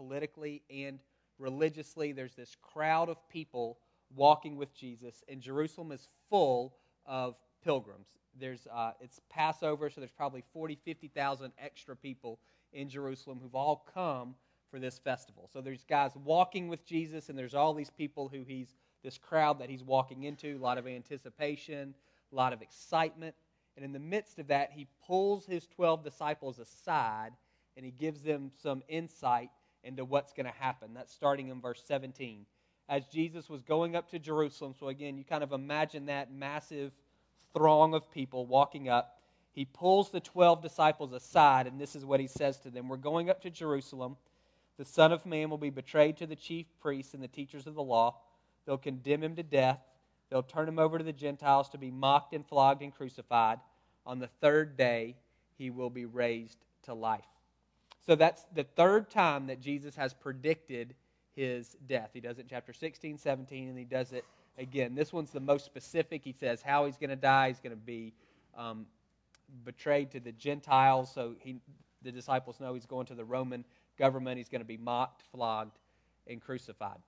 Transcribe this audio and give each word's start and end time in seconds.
politically 0.00 0.62
and 0.70 0.98
religiously. 1.38 2.12
There's 2.12 2.34
this 2.34 2.56
crowd 2.62 3.08
of 3.08 3.16
people 3.28 3.78
walking 4.14 4.56
with 4.56 4.74
Jesus, 4.74 5.22
and 5.28 5.40
Jerusalem 5.40 5.92
is 5.92 6.08
full 6.28 6.74
of 7.06 7.36
pilgrims. 7.62 8.08
There's, 8.38 8.66
uh, 8.72 8.92
it's 9.00 9.20
Passover, 9.28 9.90
so 9.90 10.00
there's 10.00 10.10
probably 10.10 10.42
40, 10.52 10.78
50,000 10.84 11.52
extra 11.58 11.94
people 11.94 12.38
in 12.72 12.88
Jerusalem 12.88 13.40
who've 13.42 13.54
all 13.54 13.84
come 13.92 14.34
for 14.70 14.78
this 14.78 14.98
festival. 14.98 15.50
So 15.52 15.60
there's 15.60 15.84
guys 15.84 16.12
walking 16.24 16.68
with 16.68 16.86
Jesus, 16.86 17.28
and 17.28 17.38
there's 17.38 17.54
all 17.54 17.74
these 17.74 17.90
people 17.90 18.28
who 18.28 18.42
he's, 18.42 18.74
this 19.04 19.18
crowd 19.18 19.58
that 19.58 19.68
he's 19.68 19.82
walking 19.82 20.22
into, 20.24 20.56
a 20.56 20.62
lot 20.62 20.78
of 20.78 20.86
anticipation, 20.86 21.94
a 22.32 22.34
lot 22.34 22.52
of 22.52 22.62
excitement. 22.62 23.34
And 23.76 23.84
in 23.84 23.92
the 23.92 23.98
midst 23.98 24.38
of 24.38 24.46
that, 24.48 24.70
he 24.72 24.86
pulls 25.06 25.46
his 25.46 25.66
12 25.66 26.04
disciples 26.04 26.58
aside 26.58 27.32
and 27.76 27.84
he 27.84 27.92
gives 27.92 28.22
them 28.22 28.50
some 28.62 28.82
insight 28.88 29.50
into 29.84 30.04
what's 30.04 30.32
going 30.32 30.46
to 30.46 30.58
happen. 30.58 30.94
That's 30.94 31.12
starting 31.12 31.48
in 31.48 31.60
verse 31.60 31.82
17. 31.86 32.46
As 32.88 33.06
Jesus 33.06 33.48
was 33.48 33.62
going 33.62 33.94
up 33.94 34.10
to 34.10 34.18
Jerusalem, 34.18 34.74
so 34.78 34.88
again, 34.88 35.16
you 35.16 35.24
kind 35.24 35.44
of 35.44 35.52
imagine 35.52 36.06
that 36.06 36.32
massive 36.32 36.92
throng 37.54 37.94
of 37.94 38.10
people 38.10 38.46
walking 38.46 38.88
up. 38.88 39.18
He 39.52 39.64
pulls 39.64 40.10
the 40.10 40.20
12 40.20 40.62
disciples 40.62 41.12
aside, 41.12 41.66
and 41.66 41.80
this 41.80 41.94
is 41.94 42.04
what 42.04 42.20
he 42.20 42.26
says 42.26 42.58
to 42.60 42.70
them 42.70 42.88
We're 42.88 42.96
going 42.96 43.30
up 43.30 43.42
to 43.42 43.50
Jerusalem. 43.50 44.16
The 44.76 44.84
Son 44.84 45.12
of 45.12 45.26
Man 45.26 45.50
will 45.50 45.58
be 45.58 45.70
betrayed 45.70 46.16
to 46.18 46.26
the 46.26 46.36
chief 46.36 46.66
priests 46.80 47.12
and 47.12 47.22
the 47.22 47.28
teachers 47.28 47.66
of 47.66 47.74
the 47.74 47.82
law. 47.82 48.16
They'll 48.64 48.78
condemn 48.78 49.22
him 49.22 49.36
to 49.36 49.42
death. 49.42 49.80
They'll 50.30 50.42
turn 50.42 50.68
him 50.68 50.78
over 50.78 50.96
to 50.96 51.04
the 51.04 51.12
Gentiles 51.12 51.68
to 51.70 51.78
be 51.78 51.90
mocked 51.90 52.34
and 52.34 52.46
flogged 52.46 52.82
and 52.82 52.94
crucified. 52.94 53.58
On 54.06 54.18
the 54.18 54.30
third 54.40 54.76
day, 54.76 55.16
he 55.58 55.70
will 55.70 55.90
be 55.90 56.06
raised 56.06 56.64
to 56.84 56.94
life. 56.94 57.26
So 58.06 58.14
that's 58.14 58.44
the 58.54 58.64
third 58.64 59.10
time 59.10 59.46
that 59.48 59.60
Jesus 59.60 59.94
has 59.96 60.14
predicted 60.14 60.94
his 61.34 61.76
death. 61.86 62.10
He 62.12 62.20
does 62.20 62.38
it 62.38 62.42
in 62.42 62.48
chapter 62.48 62.72
16, 62.72 63.18
17, 63.18 63.68
and 63.68 63.78
he 63.78 63.84
does 63.84 64.12
it 64.12 64.24
again. 64.58 64.94
This 64.94 65.12
one's 65.12 65.30
the 65.30 65.40
most 65.40 65.64
specific. 65.64 66.24
He 66.24 66.32
says 66.32 66.62
how 66.62 66.86
he's 66.86 66.96
going 66.96 67.10
to 67.10 67.16
die. 67.16 67.48
He's 67.48 67.60
going 67.60 67.76
to 67.76 67.76
be 67.76 68.12
um, 68.56 68.86
betrayed 69.64 70.10
to 70.12 70.20
the 70.20 70.32
Gentiles, 70.32 71.10
so 71.14 71.34
he, 71.40 71.56
the 72.02 72.12
disciples 72.12 72.60
know 72.60 72.74
he's 72.74 72.86
going 72.86 73.06
to 73.06 73.14
the 73.14 73.24
Roman 73.24 73.64
government. 73.98 74.38
He's 74.38 74.48
going 74.48 74.62
to 74.62 74.66
be 74.66 74.76
mocked, 74.76 75.22
flogged, 75.32 75.78
and 76.26 76.40
crucified. 76.40 76.98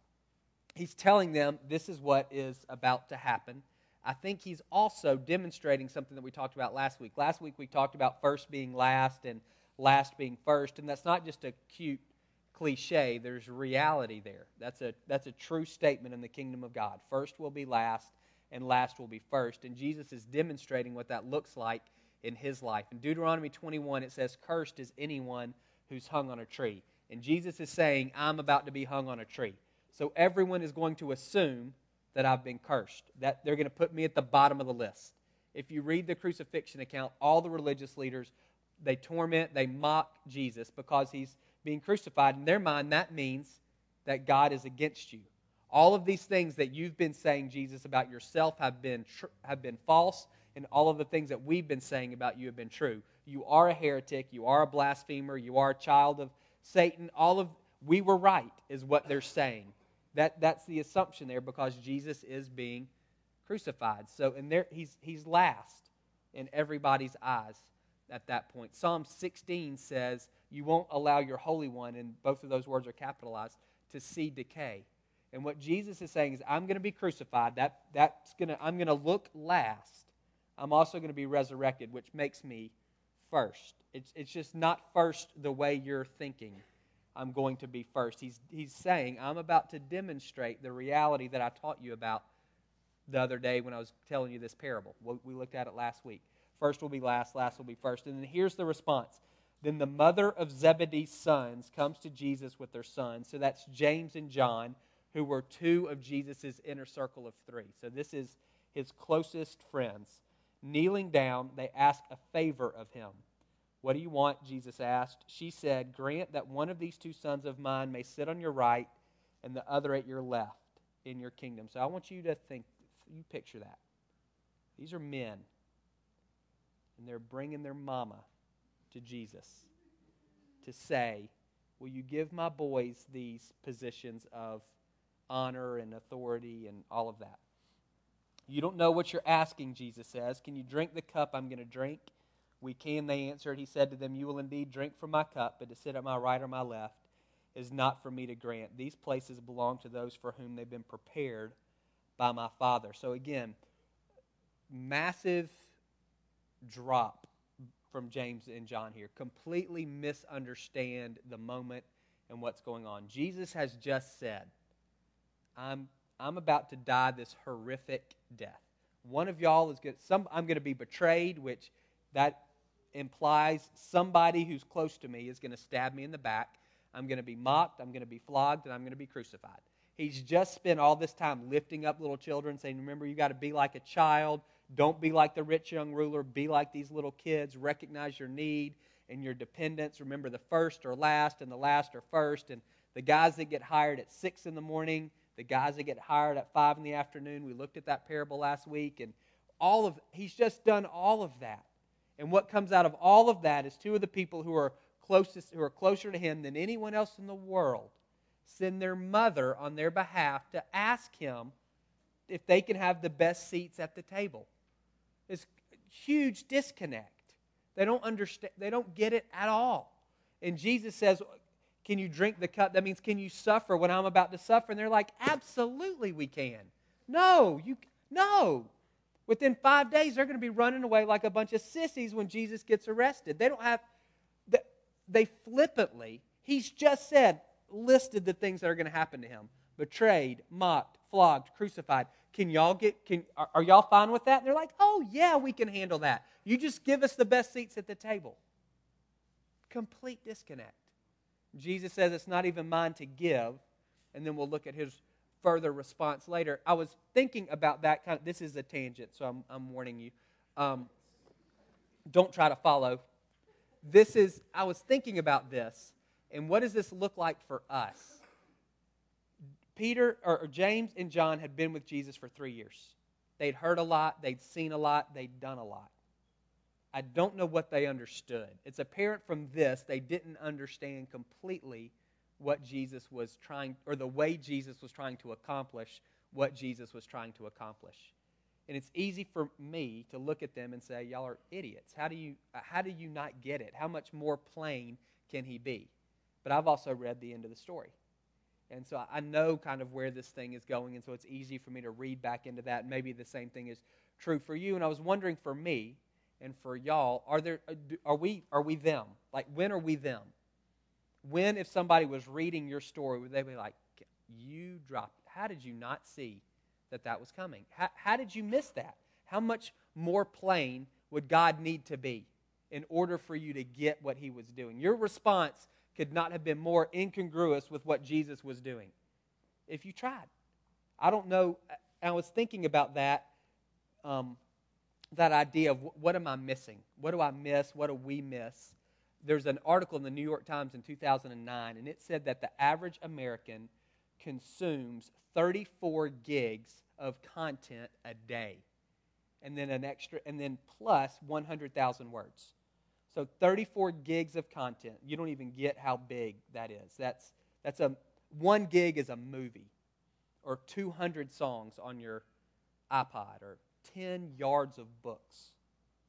He's 0.74 0.94
telling 0.94 1.32
them 1.32 1.58
this 1.68 1.88
is 1.88 2.00
what 2.00 2.28
is 2.30 2.64
about 2.68 3.08
to 3.10 3.16
happen. 3.16 3.62
I 4.04 4.14
think 4.14 4.40
he's 4.40 4.62
also 4.70 5.16
demonstrating 5.16 5.88
something 5.88 6.14
that 6.16 6.22
we 6.22 6.30
talked 6.30 6.56
about 6.56 6.74
last 6.74 7.00
week. 7.00 7.12
Last 7.16 7.40
week 7.40 7.54
we 7.56 7.66
talked 7.66 7.94
about 7.94 8.20
first 8.20 8.50
being 8.50 8.74
last 8.74 9.24
and 9.24 9.40
last 9.78 10.16
being 10.16 10.36
first, 10.44 10.78
and 10.78 10.88
that's 10.88 11.04
not 11.04 11.24
just 11.24 11.44
a 11.44 11.52
cute 11.68 12.00
cliche. 12.52 13.18
There's 13.18 13.48
reality 13.48 14.20
there. 14.22 14.46
That's 14.60 14.82
a, 14.82 14.94
that's 15.06 15.26
a 15.26 15.32
true 15.32 15.64
statement 15.64 16.14
in 16.14 16.20
the 16.20 16.28
kingdom 16.28 16.64
of 16.64 16.72
God. 16.72 17.00
First 17.10 17.38
will 17.38 17.50
be 17.50 17.64
last, 17.64 18.12
and 18.50 18.66
last 18.66 18.98
will 18.98 19.08
be 19.08 19.22
first. 19.30 19.64
And 19.64 19.76
Jesus 19.76 20.12
is 20.12 20.24
demonstrating 20.24 20.94
what 20.94 21.08
that 21.08 21.26
looks 21.26 21.56
like 21.56 21.82
in 22.22 22.34
his 22.34 22.62
life. 22.62 22.84
In 22.92 22.98
Deuteronomy 22.98 23.48
21, 23.48 24.02
it 24.02 24.12
says, 24.12 24.36
Cursed 24.46 24.78
is 24.78 24.92
anyone 24.98 25.54
who's 25.88 26.06
hung 26.06 26.30
on 26.30 26.38
a 26.38 26.44
tree. 26.44 26.82
And 27.10 27.20
Jesus 27.20 27.60
is 27.60 27.68
saying, 27.68 28.12
I'm 28.16 28.38
about 28.38 28.66
to 28.66 28.72
be 28.72 28.84
hung 28.84 29.08
on 29.08 29.20
a 29.20 29.24
tree. 29.24 29.54
So 29.90 30.12
everyone 30.16 30.62
is 30.62 30.72
going 30.72 30.96
to 30.96 31.12
assume 31.12 31.74
that 32.14 32.24
I've 32.24 32.44
been 32.44 32.58
cursed, 32.58 33.04
that 33.20 33.44
they're 33.44 33.56
going 33.56 33.66
to 33.66 33.70
put 33.70 33.92
me 33.92 34.04
at 34.04 34.14
the 34.14 34.22
bottom 34.22 34.60
of 34.60 34.66
the 34.66 34.72
list. 34.72 35.14
If 35.54 35.70
you 35.70 35.82
read 35.82 36.06
the 36.06 36.14
crucifixion 36.14 36.80
account, 36.80 37.12
all 37.20 37.40
the 37.42 37.50
religious 37.50 37.98
leaders, 37.98 38.32
they 38.82 38.96
torment, 38.96 39.54
they 39.54 39.66
mock 39.66 40.12
Jesus 40.28 40.70
because 40.70 41.10
he's 41.10 41.36
being 41.64 41.80
crucified. 41.80 42.36
In 42.36 42.44
their 42.44 42.58
mind, 42.58 42.92
that 42.92 43.12
means 43.12 43.48
that 44.04 44.26
God 44.26 44.52
is 44.52 44.64
against 44.64 45.12
you. 45.12 45.20
All 45.70 45.94
of 45.94 46.04
these 46.04 46.22
things 46.22 46.56
that 46.56 46.74
you've 46.74 46.96
been 46.96 47.14
saying, 47.14 47.50
Jesus, 47.50 47.84
about 47.84 48.10
yourself 48.10 48.58
have 48.58 48.82
been, 48.82 49.04
tr- 49.18 49.26
have 49.42 49.62
been 49.62 49.78
false, 49.86 50.26
and 50.54 50.66
all 50.70 50.90
of 50.90 50.98
the 50.98 51.04
things 51.04 51.30
that 51.30 51.44
we've 51.44 51.66
been 51.66 51.80
saying 51.80 52.12
about 52.12 52.38
you 52.38 52.46
have 52.46 52.56
been 52.56 52.68
true. 52.68 53.00
You 53.24 53.44
are 53.46 53.68
a 53.68 53.74
heretic, 53.74 54.26
you 54.30 54.46
are 54.46 54.62
a 54.62 54.66
blasphemer, 54.66 55.36
you 55.36 55.58
are 55.58 55.70
a 55.70 55.74
child 55.74 56.20
of 56.20 56.30
Satan. 56.60 57.10
All 57.16 57.40
of 57.40 57.48
we 57.84 58.00
were 58.00 58.16
right, 58.16 58.52
is 58.68 58.84
what 58.84 59.08
they're 59.08 59.20
saying. 59.20 59.72
That, 60.14 60.40
that's 60.40 60.64
the 60.66 60.80
assumption 60.80 61.26
there 61.26 61.40
because 61.40 61.74
Jesus 61.76 62.22
is 62.22 62.48
being 62.48 62.86
crucified. 63.46 64.08
So, 64.14 64.34
and 64.36 64.52
there, 64.52 64.66
he's, 64.70 64.96
he's 65.00 65.26
last 65.26 65.90
in 66.34 66.48
everybody's 66.52 67.16
eyes 67.22 67.56
at 68.12 68.26
that 68.26 68.52
point. 68.52 68.76
Psalm 68.76 69.04
16 69.04 69.76
says, 69.76 70.28
You 70.50 70.64
won't 70.64 70.86
allow 70.90 71.18
your 71.18 71.38
Holy 71.38 71.68
One, 71.68 71.96
and 71.96 72.14
both 72.22 72.44
of 72.44 72.50
those 72.50 72.66
words 72.66 72.86
are 72.86 72.92
capitalized, 72.92 73.56
to 73.92 74.00
see 74.00 74.30
decay. 74.30 74.84
And 75.32 75.44
what 75.44 75.58
Jesus 75.58 76.02
is 76.02 76.10
saying 76.10 76.34
is, 76.34 76.42
I'm 76.48 76.66
going 76.66 76.76
to 76.76 76.80
be 76.80 76.90
crucified. 76.92 77.56
That, 77.56 77.78
that's 77.94 78.34
gonna, 78.38 78.58
I'm 78.60 78.76
going 78.76 78.86
to 78.86 78.94
look 78.94 79.28
last. 79.34 80.06
I'm 80.58 80.72
also 80.72 80.98
going 80.98 81.08
to 81.08 81.14
be 81.14 81.26
resurrected, 81.26 81.92
which 81.92 82.06
makes 82.12 82.44
me 82.44 82.70
first. 83.30 83.74
It's, 83.94 84.12
it's 84.14 84.30
just 84.30 84.54
not 84.54 84.80
first 84.92 85.28
the 85.40 85.50
way 85.50 85.74
you're 85.74 86.04
thinking. 86.04 86.54
I'm 87.16 87.32
going 87.32 87.56
to 87.58 87.68
be 87.68 87.86
first. 87.94 88.20
He's, 88.20 88.38
he's 88.50 88.72
saying, 88.72 89.18
I'm 89.20 89.38
about 89.38 89.70
to 89.70 89.78
demonstrate 89.78 90.62
the 90.62 90.72
reality 90.72 91.28
that 91.28 91.40
I 91.40 91.50
taught 91.60 91.78
you 91.82 91.92
about 91.92 92.22
the 93.08 93.20
other 93.20 93.38
day 93.38 93.60
when 93.60 93.74
I 93.74 93.78
was 93.78 93.92
telling 94.08 94.32
you 94.32 94.38
this 94.38 94.54
parable. 94.54 94.94
We 95.24 95.34
looked 95.34 95.54
at 95.54 95.66
it 95.66 95.74
last 95.74 96.04
week. 96.04 96.22
First 96.58 96.82
will 96.82 96.88
be 96.88 97.00
last, 97.00 97.34
last 97.34 97.58
will 97.58 97.64
be 97.64 97.74
first. 97.74 98.06
And 98.06 98.18
then 98.18 98.28
here's 98.28 98.54
the 98.54 98.64
response. 98.64 99.20
Then 99.62 99.78
the 99.78 99.86
mother 99.86 100.30
of 100.30 100.50
Zebedee's 100.50 101.12
sons 101.12 101.70
comes 101.74 101.98
to 102.00 102.10
Jesus 102.10 102.58
with 102.58 102.72
their 102.72 102.82
sons. 102.82 103.28
So 103.30 103.38
that's 103.38 103.64
James 103.72 104.16
and 104.16 104.30
John, 104.30 104.74
who 105.14 105.24
were 105.24 105.42
two 105.42 105.88
of 105.90 106.00
Jesus' 106.00 106.60
inner 106.64 106.86
circle 106.86 107.26
of 107.26 107.34
three. 107.48 107.72
So 107.80 107.88
this 107.88 108.12
is 108.12 108.36
his 108.74 108.92
closest 108.92 109.60
friends. 109.70 110.08
Kneeling 110.62 111.10
down, 111.10 111.50
they 111.56 111.70
ask 111.76 112.02
a 112.10 112.16
favor 112.32 112.72
of 112.76 112.90
him. 112.90 113.10
What 113.82 113.94
do 113.94 113.98
you 113.98 114.10
want? 114.10 114.44
Jesus 114.44 114.80
asked. 114.80 115.24
She 115.26 115.50
said, 115.50 115.92
Grant 115.96 116.32
that 116.32 116.46
one 116.46 116.68
of 116.68 116.78
these 116.78 116.96
two 116.96 117.12
sons 117.12 117.44
of 117.44 117.58
mine 117.58 117.90
may 117.90 118.04
sit 118.04 118.28
on 118.28 118.38
your 118.38 118.52
right 118.52 118.88
and 119.42 119.54
the 119.54 119.68
other 119.68 119.94
at 119.94 120.06
your 120.06 120.22
left 120.22 120.56
in 121.04 121.18
your 121.18 121.30
kingdom. 121.30 121.68
So 121.72 121.80
I 121.80 121.86
want 121.86 122.10
you 122.10 122.22
to 122.22 122.34
think, 122.34 122.64
you 123.12 123.24
picture 123.30 123.58
that. 123.58 123.78
These 124.78 124.92
are 124.92 125.00
men, 125.00 125.38
and 126.98 127.08
they're 127.08 127.18
bringing 127.18 127.62
their 127.62 127.74
mama 127.74 128.18
to 128.92 129.00
Jesus 129.00 129.46
to 130.64 130.72
say, 130.72 131.28
Will 131.78 131.88
you 131.88 132.02
give 132.02 132.32
my 132.32 132.48
boys 132.48 133.06
these 133.12 133.52
positions 133.64 134.24
of 134.32 134.62
honor 135.28 135.78
and 135.78 135.94
authority 135.94 136.68
and 136.68 136.84
all 136.92 137.08
of 137.08 137.18
that? 137.18 137.38
You 138.46 138.60
don't 138.60 138.76
know 138.76 138.92
what 138.92 139.12
you're 139.12 139.22
asking, 139.26 139.74
Jesus 139.74 140.06
says. 140.06 140.40
Can 140.40 140.54
you 140.54 140.62
drink 140.62 140.94
the 140.94 141.02
cup 141.02 141.30
I'm 141.34 141.48
going 141.48 141.58
to 141.58 141.64
drink? 141.64 141.98
We 142.60 142.74
can, 142.74 143.08
they 143.08 143.28
answered. 143.30 143.58
He 143.58 143.66
said 143.66 143.90
to 143.90 143.96
them, 143.96 144.14
You 144.14 144.28
will 144.28 144.38
indeed 144.38 144.70
drink 144.70 144.92
from 145.00 145.10
my 145.10 145.24
cup, 145.24 145.56
but 145.58 145.68
to 145.70 145.74
sit 145.74 145.96
at 145.96 146.04
my 146.04 146.16
right 146.16 146.40
or 146.40 146.46
my 146.46 146.60
left 146.60 146.94
is 147.56 147.72
not 147.72 148.00
for 148.02 148.10
me 148.10 148.26
to 148.26 148.34
grant. 148.36 148.76
These 148.76 148.94
places 148.94 149.40
belong 149.40 149.78
to 149.78 149.88
those 149.88 150.14
for 150.14 150.34
whom 150.38 150.54
they've 150.54 150.70
been 150.70 150.84
prepared 150.84 151.52
by 152.16 152.30
my 152.30 152.48
Father. 152.58 152.92
So 152.94 153.12
again, 153.12 153.54
massive 154.70 155.48
drop 156.70 157.26
from 157.90 158.08
James 158.08 158.48
and 158.48 158.66
John 158.66 158.92
here. 158.94 159.10
Completely 159.16 159.84
misunderstand 159.84 161.18
the 161.28 161.38
moment 161.38 161.84
and 162.30 162.40
what's 162.40 162.60
going 162.60 162.86
on. 162.86 163.04
Jesus 163.08 163.52
has 163.52 163.74
just 163.74 164.18
said, 164.18 164.44
I'm, 165.56 165.88
I'm 166.18 166.38
about 166.38 166.70
to 166.70 166.76
die 166.76 167.10
this 167.10 167.36
horrific 167.44 168.14
death. 168.36 168.60
One 169.08 169.28
of 169.28 169.40
y'all 169.40 169.70
is 169.70 169.78
going 169.80 169.96
some 170.06 170.28
I'm 170.32 170.46
going 170.46 170.56
to 170.56 170.60
be 170.60 170.72
betrayed, 170.72 171.38
which 171.38 171.70
that 172.14 172.40
implies 172.94 173.68
somebody 173.74 174.44
who's 174.44 174.64
close 174.64 174.96
to 174.98 175.08
me 175.08 175.28
is 175.28 175.38
going 175.38 175.50
to 175.50 175.56
stab 175.56 175.94
me 175.94 176.04
in 176.04 176.10
the 176.10 176.18
back. 176.18 176.54
I'm 176.94 177.06
going 177.06 177.18
to 177.18 177.22
be 177.22 177.36
mocked, 177.36 177.80
I'm 177.80 177.90
going 177.90 178.02
to 178.02 178.06
be 178.06 178.20
flogged, 178.26 178.66
and 178.66 178.72
I'm 178.72 178.80
going 178.80 178.92
to 178.92 178.96
be 178.96 179.06
crucified. 179.06 179.60
He's 179.96 180.20
just 180.20 180.54
spent 180.54 180.80
all 180.80 180.96
this 180.96 181.12
time 181.12 181.50
lifting 181.50 181.84
up 181.84 182.00
little 182.00 182.16
children, 182.16 182.58
saying, 182.58 182.78
Remember, 182.78 183.06
you 183.06 183.14
got 183.14 183.28
to 183.28 183.34
be 183.34 183.52
like 183.52 183.74
a 183.74 183.80
child. 183.80 184.40
Don't 184.74 185.00
be 185.00 185.12
like 185.12 185.34
the 185.34 185.42
rich 185.42 185.72
young 185.72 185.92
ruler. 185.92 186.22
Be 186.22 186.48
like 186.48 186.72
these 186.72 186.90
little 186.90 187.12
kids. 187.12 187.56
Recognize 187.56 188.18
your 188.18 188.28
need 188.28 188.74
and 189.08 189.22
your 189.22 189.34
dependence. 189.34 190.00
Remember, 190.00 190.30
the 190.30 190.38
first 190.38 190.86
or 190.86 190.94
last, 190.94 191.42
and 191.42 191.52
the 191.52 191.56
last 191.56 191.94
or 191.94 192.02
first. 192.10 192.50
And 192.50 192.62
the 192.94 193.02
guys 193.02 193.36
that 193.36 193.46
get 193.46 193.62
hired 193.62 194.00
at 194.00 194.10
6 194.10 194.46
in 194.46 194.54
the 194.54 194.60
morning, 194.60 195.10
the 195.36 195.42
guys 195.42 195.76
that 195.76 195.84
get 195.84 195.98
hired 195.98 196.36
at 196.36 196.52
5 196.52 196.78
in 196.78 196.82
the 196.82 196.94
afternoon. 196.94 197.44
We 197.44 197.54
looked 197.54 197.76
at 197.76 197.86
that 197.86 198.06
parable 198.06 198.38
last 198.38 198.66
week, 198.66 199.00
and 199.00 199.12
all 199.58 199.86
of 199.86 199.98
he's 200.10 200.34
just 200.34 200.64
done 200.64 200.86
all 200.86 201.22
of 201.22 201.32
that. 201.40 201.64
And 202.18 202.30
what 202.30 202.48
comes 202.48 202.72
out 202.72 202.86
of 202.86 202.94
all 202.94 203.30
of 203.30 203.42
that 203.42 203.66
is 203.66 203.76
two 203.76 203.94
of 203.94 204.00
the 204.00 204.06
people 204.06 204.42
who 204.42 204.54
are 204.54 204.72
closest, 205.00 205.52
who 205.52 205.60
are 205.60 205.70
closer 205.70 206.12
to 206.12 206.18
him 206.18 206.42
than 206.42 206.56
anyone 206.56 206.94
else 206.94 207.18
in 207.18 207.26
the 207.26 207.34
world, 207.34 207.90
send 208.44 208.80
their 208.80 208.96
mother 208.96 209.56
on 209.56 209.74
their 209.74 209.90
behalf 209.90 210.50
to 210.50 210.62
ask 210.74 211.14
him 211.16 211.52
if 212.28 212.46
they 212.46 212.62
can 212.62 212.76
have 212.76 213.02
the 213.02 213.10
best 213.10 213.50
seats 213.50 213.78
at 213.80 213.94
the 213.94 214.02
table. 214.02 214.46
It's 215.28 215.46
huge 215.88 216.48
disconnect. 216.48 217.08
They 217.76 217.84
don't 217.84 218.02
understand, 218.02 218.52
they 218.58 218.70
don't 218.70 218.94
get 218.94 219.12
it 219.12 219.26
at 219.32 219.48
all. 219.48 219.96
And 220.42 220.58
Jesus 220.58 220.94
says, 220.94 221.22
Can 221.84 221.98
you 221.98 222.08
drink 222.08 222.38
the 222.40 222.48
cup? 222.48 222.74
That 222.74 222.84
means, 222.84 223.00
can 223.00 223.18
you 223.18 223.28
suffer 223.28 223.76
when 223.76 223.90
I'm 223.90 224.04
about 224.04 224.32
to 224.32 224.38
suffer? 224.38 224.72
And 224.72 224.78
they're 224.78 224.88
like, 224.88 225.10
Absolutely, 225.20 226.12
we 226.12 226.26
can. 226.26 226.60
No, 227.08 227.60
you, 227.64 227.76
no. 228.10 228.66
Within 229.26 229.54
five 229.54 229.90
days, 229.90 230.16
they're 230.16 230.26
going 230.26 230.36
to 230.36 230.40
be 230.40 230.50
running 230.50 230.82
away 230.82 231.04
like 231.04 231.24
a 231.24 231.30
bunch 231.30 231.52
of 231.52 231.60
sissies 231.60 232.14
when 232.14 232.28
Jesus 232.28 232.62
gets 232.62 232.88
arrested. 232.88 233.38
They 233.38 233.48
don't 233.48 233.62
have, 233.62 233.80
they 235.08 235.26
flippantly, 235.44 236.22
he's 236.42 236.70
just 236.70 237.08
said, 237.08 237.40
listed 237.70 238.24
the 238.24 238.32
things 238.32 238.60
that 238.60 238.68
are 238.68 238.74
going 238.74 238.86
to 238.86 238.92
happen 238.92 239.22
to 239.22 239.28
him 239.28 239.48
betrayed, 239.78 240.42
mocked, 240.50 240.98
flogged, 241.10 241.50
crucified. 241.56 242.06
Can 242.32 242.50
y'all 242.50 242.74
get, 242.74 243.04
can, 243.04 243.24
are, 243.36 243.48
are 243.54 243.62
y'all 243.62 243.82
fine 243.82 244.10
with 244.10 244.24
that? 244.24 244.38
And 244.38 244.46
they're 244.46 244.54
like, 244.54 244.70
oh, 244.80 245.04
yeah, 245.10 245.36
we 245.36 245.52
can 245.52 245.68
handle 245.68 245.98
that. 246.00 246.24
You 246.44 246.56
just 246.56 246.84
give 246.84 247.02
us 247.02 247.14
the 247.14 247.24
best 247.24 247.52
seats 247.52 247.76
at 247.76 247.86
the 247.86 247.94
table. 247.94 248.36
Complete 249.68 250.24
disconnect. 250.24 250.72
Jesus 251.58 251.92
says 251.92 252.12
it's 252.12 252.26
not 252.26 252.46
even 252.46 252.68
mine 252.68 252.94
to 252.94 253.06
give, 253.06 253.54
and 254.14 254.26
then 254.26 254.36
we'll 254.36 254.48
look 254.48 254.66
at 254.66 254.74
his 254.74 255.02
further 255.42 255.72
response 255.72 256.28
later. 256.28 256.60
I 256.66 256.72
was 256.72 256.96
thinking 257.14 257.48
about 257.50 257.82
that 257.82 258.04
kind 258.04 258.18
of, 258.18 258.24
this 258.24 258.40
is 258.40 258.56
a 258.56 258.62
tangent, 258.62 259.10
so 259.12 259.26
I'm, 259.26 259.44
I'm 259.50 259.72
warning 259.72 259.98
you. 259.98 260.10
Um, 260.56 260.88
don't 262.10 262.32
try 262.32 262.48
to 262.48 262.56
follow. 262.56 263.00
This 263.90 264.16
is, 264.16 264.40
I 264.54 264.64
was 264.64 264.78
thinking 264.78 265.18
about 265.18 265.50
this, 265.50 265.92
and 266.30 266.48
what 266.48 266.60
does 266.60 266.72
this 266.72 266.92
look 266.92 267.18
like 267.18 267.36
for 267.46 267.62
us? 267.68 268.21
Peter 269.76 270.18
or 270.24 270.46
James 270.50 270.92
and 270.96 271.10
John 271.10 271.38
had 271.38 271.56
been 271.56 271.72
with 271.72 271.86
Jesus 271.86 272.16
for 272.16 272.28
three 272.28 272.52
years. 272.52 272.76
They'd 273.38 273.54
heard 273.54 273.78
a 273.78 273.82
lot, 273.82 274.22
they'd 274.22 274.42
seen 274.42 274.72
a 274.72 274.78
lot, 274.78 275.14
they'd 275.14 275.40
done 275.40 275.58
a 275.58 275.64
lot. 275.64 275.90
I 276.94 277.00
don't 277.00 277.36
know 277.36 277.46
what 277.46 277.70
they 277.70 277.86
understood. 277.86 278.50
It's 278.64 278.78
apparent 278.78 279.26
from 279.26 279.48
this 279.54 279.82
they 279.86 280.00
didn't 280.00 280.36
understand 280.38 281.10
completely 281.10 281.90
what 282.38 282.62
Jesus 282.62 283.10
was 283.10 283.38
trying, 283.40 283.76
or 283.86 283.96
the 283.96 284.06
way 284.06 284.36
Jesus 284.36 284.82
was 284.82 284.92
trying 284.92 285.16
to 285.18 285.32
accomplish 285.32 286.02
what 286.32 286.54
Jesus 286.54 286.92
was 286.92 287.06
trying 287.06 287.32
to 287.34 287.46
accomplish. 287.46 287.96
And 288.68 288.76
it's 288.76 288.90
easy 288.94 289.24
for 289.24 289.48
me 289.58 290.04
to 290.10 290.18
look 290.18 290.42
at 290.42 290.54
them 290.54 290.72
and 290.72 290.82
say, 290.82 291.04
Y'all 291.04 291.26
are 291.26 291.38
idiots. 291.50 291.92
How 291.96 292.08
do 292.08 292.16
you, 292.16 292.34
how 292.52 292.82
do 292.82 292.90
you 292.90 293.08
not 293.08 293.40
get 293.40 293.60
it? 293.60 293.72
How 293.74 293.88
much 293.88 294.12
more 294.12 294.36
plain 294.36 294.98
can 295.30 295.44
he 295.44 295.58
be? 295.58 295.88
But 296.42 296.52
I've 296.52 296.66
also 296.66 296.92
read 296.92 297.20
the 297.20 297.32
end 297.32 297.44
of 297.44 297.50
the 297.50 297.56
story. 297.56 297.90
And 298.72 298.86
so 298.86 299.02
I 299.12 299.20
know 299.20 299.58
kind 299.58 299.82
of 299.82 299.92
where 299.92 300.10
this 300.10 300.28
thing 300.28 300.54
is 300.54 300.64
going, 300.64 300.94
and 300.94 301.04
so 301.04 301.12
it's 301.12 301.26
easy 301.28 301.58
for 301.58 301.70
me 301.70 301.82
to 301.82 301.90
read 301.90 302.22
back 302.22 302.46
into 302.46 302.62
that. 302.62 302.88
Maybe 302.88 303.12
the 303.12 303.24
same 303.24 303.50
thing 303.50 303.66
is 303.66 303.78
true 304.18 304.38
for 304.38 304.56
you. 304.56 304.74
And 304.74 304.82
I 304.82 304.86
was 304.86 304.98
wondering 304.98 305.36
for 305.36 305.54
me 305.54 305.96
and 306.40 306.54
for 306.62 306.74
y'all, 306.74 307.22
are 307.28 307.40
there 307.40 307.60
uh, 307.68 307.74
are 308.04 308.16
we 308.16 308.44
are 308.50 308.62
we 308.62 308.76
them? 308.76 309.04
Like 309.32 309.46
when 309.54 309.72
are 309.72 309.78
we 309.78 309.94
them? 309.96 310.22
When 311.28 311.58
if 311.58 311.68
somebody 311.68 312.06
was 312.06 312.26
reading 312.26 312.66
your 312.66 312.80
story, 312.80 313.20
would 313.20 313.30
they 313.30 313.42
be 313.42 313.54
like, 313.54 313.74
"You 314.28 314.78
dropped? 314.88 315.20
How 315.26 315.46
did 315.46 315.62
you 315.62 315.74
not 315.74 316.00
see 316.06 316.40
that 316.90 317.04
that 317.04 317.20
was 317.20 317.30
coming? 317.30 317.64
How, 317.70 317.90
how 317.94 318.16
did 318.16 318.34
you 318.34 318.42
miss 318.42 318.68
that? 318.70 318.96
How 319.26 319.38
much 319.38 319.72
more 319.94 320.24
plain 320.24 320.86
would 321.10 321.28
God 321.28 321.60
need 321.60 321.84
to 321.86 321.96
be 321.96 322.26
in 322.70 322.84
order 322.88 323.18
for 323.18 323.36
you 323.36 323.52
to 323.52 323.64
get 323.64 323.98
what 324.02 324.16
He 324.16 324.30
was 324.30 324.46
doing? 324.46 324.78
Your 324.78 324.96
response 324.96 325.68
could 325.96 326.12
not 326.12 326.32
have 326.32 326.44
been 326.44 326.58
more 326.58 326.88
incongruous 326.94 327.70
with 327.70 327.84
what 327.84 328.02
Jesus 328.02 328.42
was 328.42 328.60
doing 328.60 328.88
if 329.68 329.84
you 329.84 329.92
tried. 329.92 330.26
I 330.98 331.10
don't 331.10 331.28
know. 331.28 331.58
I 332.02 332.10
was 332.10 332.26
thinking 332.26 332.64
about 332.64 332.94
that, 332.94 333.26
um, 334.04 334.36
that 335.16 335.32
idea 335.32 335.70
of 335.72 335.78
what 336.00 336.16
am 336.16 336.26
I 336.26 336.36
missing? 336.36 336.78
What 337.00 337.12
do 337.12 337.20
I 337.20 337.30
miss? 337.30 337.74
What 337.74 337.88
do 337.88 337.94
we 337.94 338.20
miss? 338.20 338.74
There's 339.24 339.46
an 339.46 339.58
article 339.64 339.96
in 339.98 340.04
the 340.04 340.10
New 340.10 340.22
York 340.22 340.44
Times 340.44 340.74
in 340.74 340.82
2009, 340.82 341.76
and 341.76 341.88
it 341.88 342.00
said 342.00 342.24
that 342.24 342.40
the 342.40 342.50
average 342.60 342.98
American 343.02 343.68
consumes 344.20 345.12
34 345.34 346.08
gigs 346.08 346.72
of 346.98 347.20
content 347.22 347.90
a 348.04 348.14
day, 348.14 348.58
and 349.42 349.56
then 349.56 349.70
an 349.70 349.84
extra, 349.84 350.20
and 350.26 350.40
then 350.40 350.58
plus 350.78 351.18
100,000 351.26 352.10
words. 352.10 352.54
So 353.14 353.28
34 353.40 353.92
gigs 353.92 354.36
of 354.36 354.50
content. 354.50 354.94
You 355.04 355.16
don't 355.16 355.28
even 355.28 355.52
get 355.52 355.76
how 355.78 355.96
big 355.96 356.36
that 356.54 356.70
is. 356.70 356.92
That's, 356.98 357.32
that's 357.62 357.80
a, 357.80 357.94
one 358.38 358.66
gig 358.66 358.96
is 358.96 359.10
a 359.10 359.16
movie, 359.16 359.70
or 360.42 360.58
200 360.66 361.32
songs 361.32 361.74
on 361.82 361.98
your 361.98 362.22
iPod, 362.90 363.42
or 363.42 363.58
10 363.94 364.32
yards 364.38 364.78
of 364.78 364.86
books. 365.02 365.52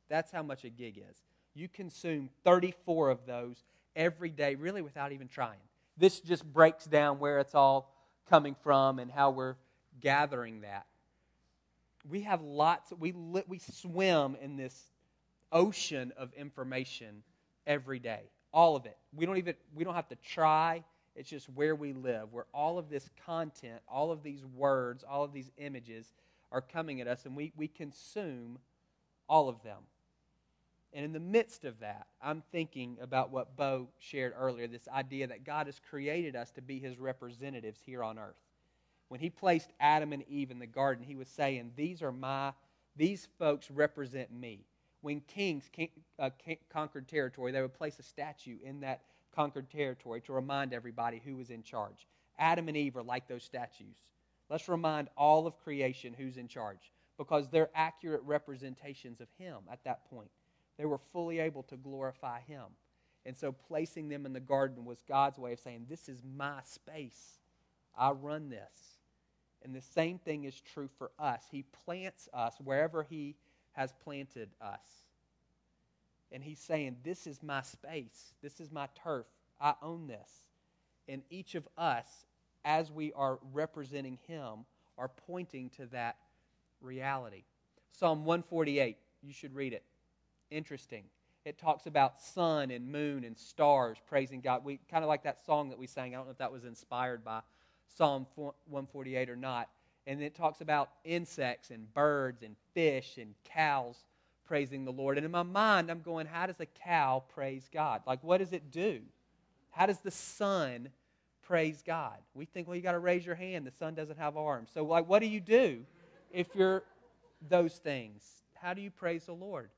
That's 0.10 0.32
how 0.32 0.44
much 0.44 0.64
a 0.64 0.70
gig 0.70 0.98
is. 0.98 1.18
You 1.54 1.68
consume 1.68 2.30
34 2.44 3.10
of 3.10 3.26
those 3.26 3.64
every 3.96 4.30
day, 4.30 4.56
really 4.56 4.82
without 4.82 5.12
even 5.12 5.28
trying. 5.28 5.60
This 5.98 6.20
just 6.20 6.46
breaks 6.52 6.86
down 6.86 7.20
where 7.20 7.40
it's 7.40 7.54
all 7.54 7.94
coming 8.30 8.56
from 8.64 9.00
and 9.00 9.12
how 9.12 9.30
we're 9.32 9.56
gathering 10.00 10.62
that. 10.62 10.86
We 12.10 12.22
have 12.22 12.42
lots, 12.42 12.92
we, 12.98 13.12
we 13.12 13.60
swim 13.60 14.36
in 14.42 14.58
this 14.58 14.93
ocean 15.54 16.12
of 16.18 16.34
information 16.34 17.24
every 17.66 18.00
day. 18.00 18.24
All 18.52 18.76
of 18.76 18.86
it. 18.86 18.98
We 19.16 19.26
don't 19.26 19.38
even 19.38 19.56
we 19.74 19.84
don't 19.84 19.96
have 19.96 20.10
to 20.10 20.18
try. 20.18 20.84
It's 21.16 21.30
just 21.30 21.48
where 21.50 21.76
we 21.76 21.94
live, 21.94 22.34
where 22.34 22.48
all 22.54 22.78
of 22.80 22.90
this 22.90 23.10
content, 23.26 23.82
all 23.88 24.12
of 24.12 24.24
these 24.24 24.44
words, 24.46 25.04
all 25.08 25.24
of 25.24 25.32
these 25.32 25.52
images 25.58 26.12
are 26.52 26.62
coming 26.62 27.02
at 27.02 27.08
us, 27.08 27.26
and 27.26 27.36
we, 27.36 27.54
we 27.56 27.68
consume 27.68 28.58
all 29.30 29.48
of 29.48 29.62
them. 29.64 29.84
And 30.92 31.06
in 31.06 31.14
the 31.14 31.20
midst 31.20 31.66
of 31.66 31.80
that, 31.80 32.08
I'm 32.22 32.44
thinking 32.52 32.98
about 33.02 33.32
what 33.32 33.56
Bo 33.56 33.90
shared 34.00 34.34
earlier 34.38 34.68
this 34.68 34.88
idea 34.88 35.28
that 35.28 35.44
God 35.44 35.68
has 35.68 35.80
created 35.90 36.36
us 36.36 36.52
to 36.52 36.62
be 36.62 36.80
his 36.80 37.00
representatives 37.00 37.80
here 37.84 38.04
on 38.04 38.20
earth. 38.20 38.38
When 39.08 39.20
he 39.20 39.30
placed 39.30 39.72
Adam 39.80 40.14
and 40.14 40.24
Eve 40.28 40.52
in 40.52 40.60
the 40.60 40.68
garden, 40.68 41.04
he 41.04 41.16
was 41.16 41.28
saying, 41.28 41.72
These 41.76 42.02
are 42.02 42.12
my, 42.12 42.54
these 42.96 43.28
folks 43.40 43.70
represent 43.70 44.32
me 44.32 44.66
when 45.04 45.20
kings 45.28 45.70
uh, 46.18 46.30
conquered 46.72 47.08
territory, 47.10 47.52
they 47.52 47.62
would 47.62 47.74
place 47.74 48.00
a 48.00 48.04
statue 48.04 48.58
in 48.64 48.80
that 48.80 49.02
conquered 49.36 49.70
territory 49.70 50.22
to 50.22 50.32
remind 50.32 50.74
everybody 50.74 51.22
who 51.24 51.36
was 51.36 51.50
in 51.50 51.62
charge. 51.62 52.08
Adam 52.40 52.70
and 52.70 52.78
Eve 52.78 52.96
are 52.96 53.04
like 53.04 53.28
those 53.28 53.44
statues. 53.44 53.98
Let's 54.50 54.70
remind 54.70 55.10
all 55.18 55.46
of 55.46 55.60
creation 55.60 56.16
who's 56.18 56.38
in 56.38 56.48
charge 56.48 56.94
because 57.18 57.50
they're 57.50 57.70
accurate 57.76 58.22
representations 58.24 59.20
of 59.20 59.28
Him 59.38 59.58
at 59.70 59.84
that 59.84 60.10
point. 60.10 60.32
They 60.78 60.86
were 60.86 61.00
fully 61.12 61.40
able 61.40 61.64
to 61.64 61.76
glorify 61.76 62.40
Him. 62.48 62.64
And 63.26 63.36
so 63.38 63.52
placing 63.52 64.08
them 64.08 64.26
in 64.26 64.32
the 64.32 64.40
garden 64.40 64.86
was 64.86 65.04
God's 65.08 65.38
way 65.38 65.52
of 65.52 65.60
saying, 65.60 65.88
This 65.90 66.08
is 66.08 66.24
my 66.24 66.60
space. 66.64 67.40
I 67.98 68.12
run 68.12 68.50
this. 68.50 69.00
And 69.64 69.76
the 69.76 69.82
same 69.82 70.18
thing 70.18 70.46
is 70.46 70.62
true 70.62 70.90
for 70.98 71.12
us. 71.20 71.44
He 71.52 71.66
plants 71.86 72.30
us 72.34 72.56
wherever 72.64 73.04
He 73.04 73.36
has 73.74 73.94
planted 74.04 74.50
us. 74.62 74.82
And 76.32 76.44
he's 76.44 76.60
saying, 76.60 76.98
This 77.04 77.28
is 77.28 77.44
my 77.44 77.62
space. 77.62 78.34
This 78.42 78.60
is 78.60 78.72
my 78.72 78.88
turf. 79.04 79.26
I 79.62 79.74
own 79.82 80.08
this. 80.08 80.30
And 81.08 81.22
each 81.30 81.56
of 81.56 81.68
us, 81.78 82.08
as 82.66 82.92
we 82.92 83.14
are 83.14 83.40
representing 83.52 84.18
him, 84.28 84.66
are 84.98 85.10
pointing 85.28 85.70
to 85.72 85.86
that 85.88 86.18
reality. 86.82 87.44
Psalm 87.92 88.26
148, 88.26 88.98
you 89.22 89.34
should 89.34 89.54
read 89.54 89.74
it. 89.74 89.84
Interesting. 90.50 91.04
It 91.46 91.58
talks 91.58 91.88
about 91.88 92.22
sun 92.22 92.72
and 92.72 92.92
moon 92.92 93.26
and 93.26 93.38
stars 93.38 93.98
praising 94.08 94.40
God. 94.40 94.64
We 94.64 94.80
kind 94.90 95.04
of 95.04 95.10
like 95.10 95.24
that 95.24 95.46
song 95.46 95.70
that 95.70 95.78
we 95.78 95.88
sang. 95.88 96.14
I 96.14 96.18
don't 96.18 96.26
know 96.26 96.32
if 96.32 96.38
that 96.38 96.52
was 96.52 96.64
inspired 96.64 97.24
by 97.24 97.42
Psalm 97.98 98.26
148 98.36 99.30
or 99.30 99.36
not. 99.36 99.70
And 100.06 100.22
it 100.22 100.36
talks 100.36 100.62
about 100.62 100.90
insects 101.06 101.70
and 101.70 101.92
birds 101.94 102.44
and 102.44 102.56
fish 102.74 103.18
and 103.18 103.34
cows 103.46 104.04
praising 104.46 104.86
the 104.86 104.92
Lord. 104.92 105.18
And 105.18 105.26
in 105.26 105.32
my 105.32 105.44
mind, 105.44 105.90
I'm 105.90 106.02
going, 106.02 106.28
how 106.28 106.46
does 106.46 106.60
a 106.60 106.66
cow 106.66 107.24
praise 107.34 107.70
God? 107.74 108.02
Like, 108.06 108.24
what 108.24 108.40
does 108.40 108.52
it 108.52 108.72
do? 108.72 109.00
How 109.72 109.86
does 109.86 110.00
the 110.00 110.12
sun 110.12 110.90
praise 111.42 111.82
God? 111.86 112.18
We 112.34 112.46
think, 112.46 112.68
well, 112.68 112.76
you 112.76 112.84
got 112.84 112.92
to 112.92 113.00
raise 113.00 113.26
your 113.26 113.36
hand. 113.36 113.66
The 113.66 113.72
sun 113.72 113.96
doesn't 113.96 114.20
have 114.20 114.36
arms. 114.38 114.70
So, 114.74 114.84
like, 114.84 115.08
what 115.08 115.20
do 115.20 115.28
you 115.28 115.40
do 115.40 115.80
if 116.32 116.48
you're 116.54 116.84
those 117.50 117.76
things? 117.76 118.24
How 118.54 118.74
do 118.74 118.82
you 118.82 118.92
praise 118.92 119.26
the 119.26 119.34
Lord? 119.34 119.70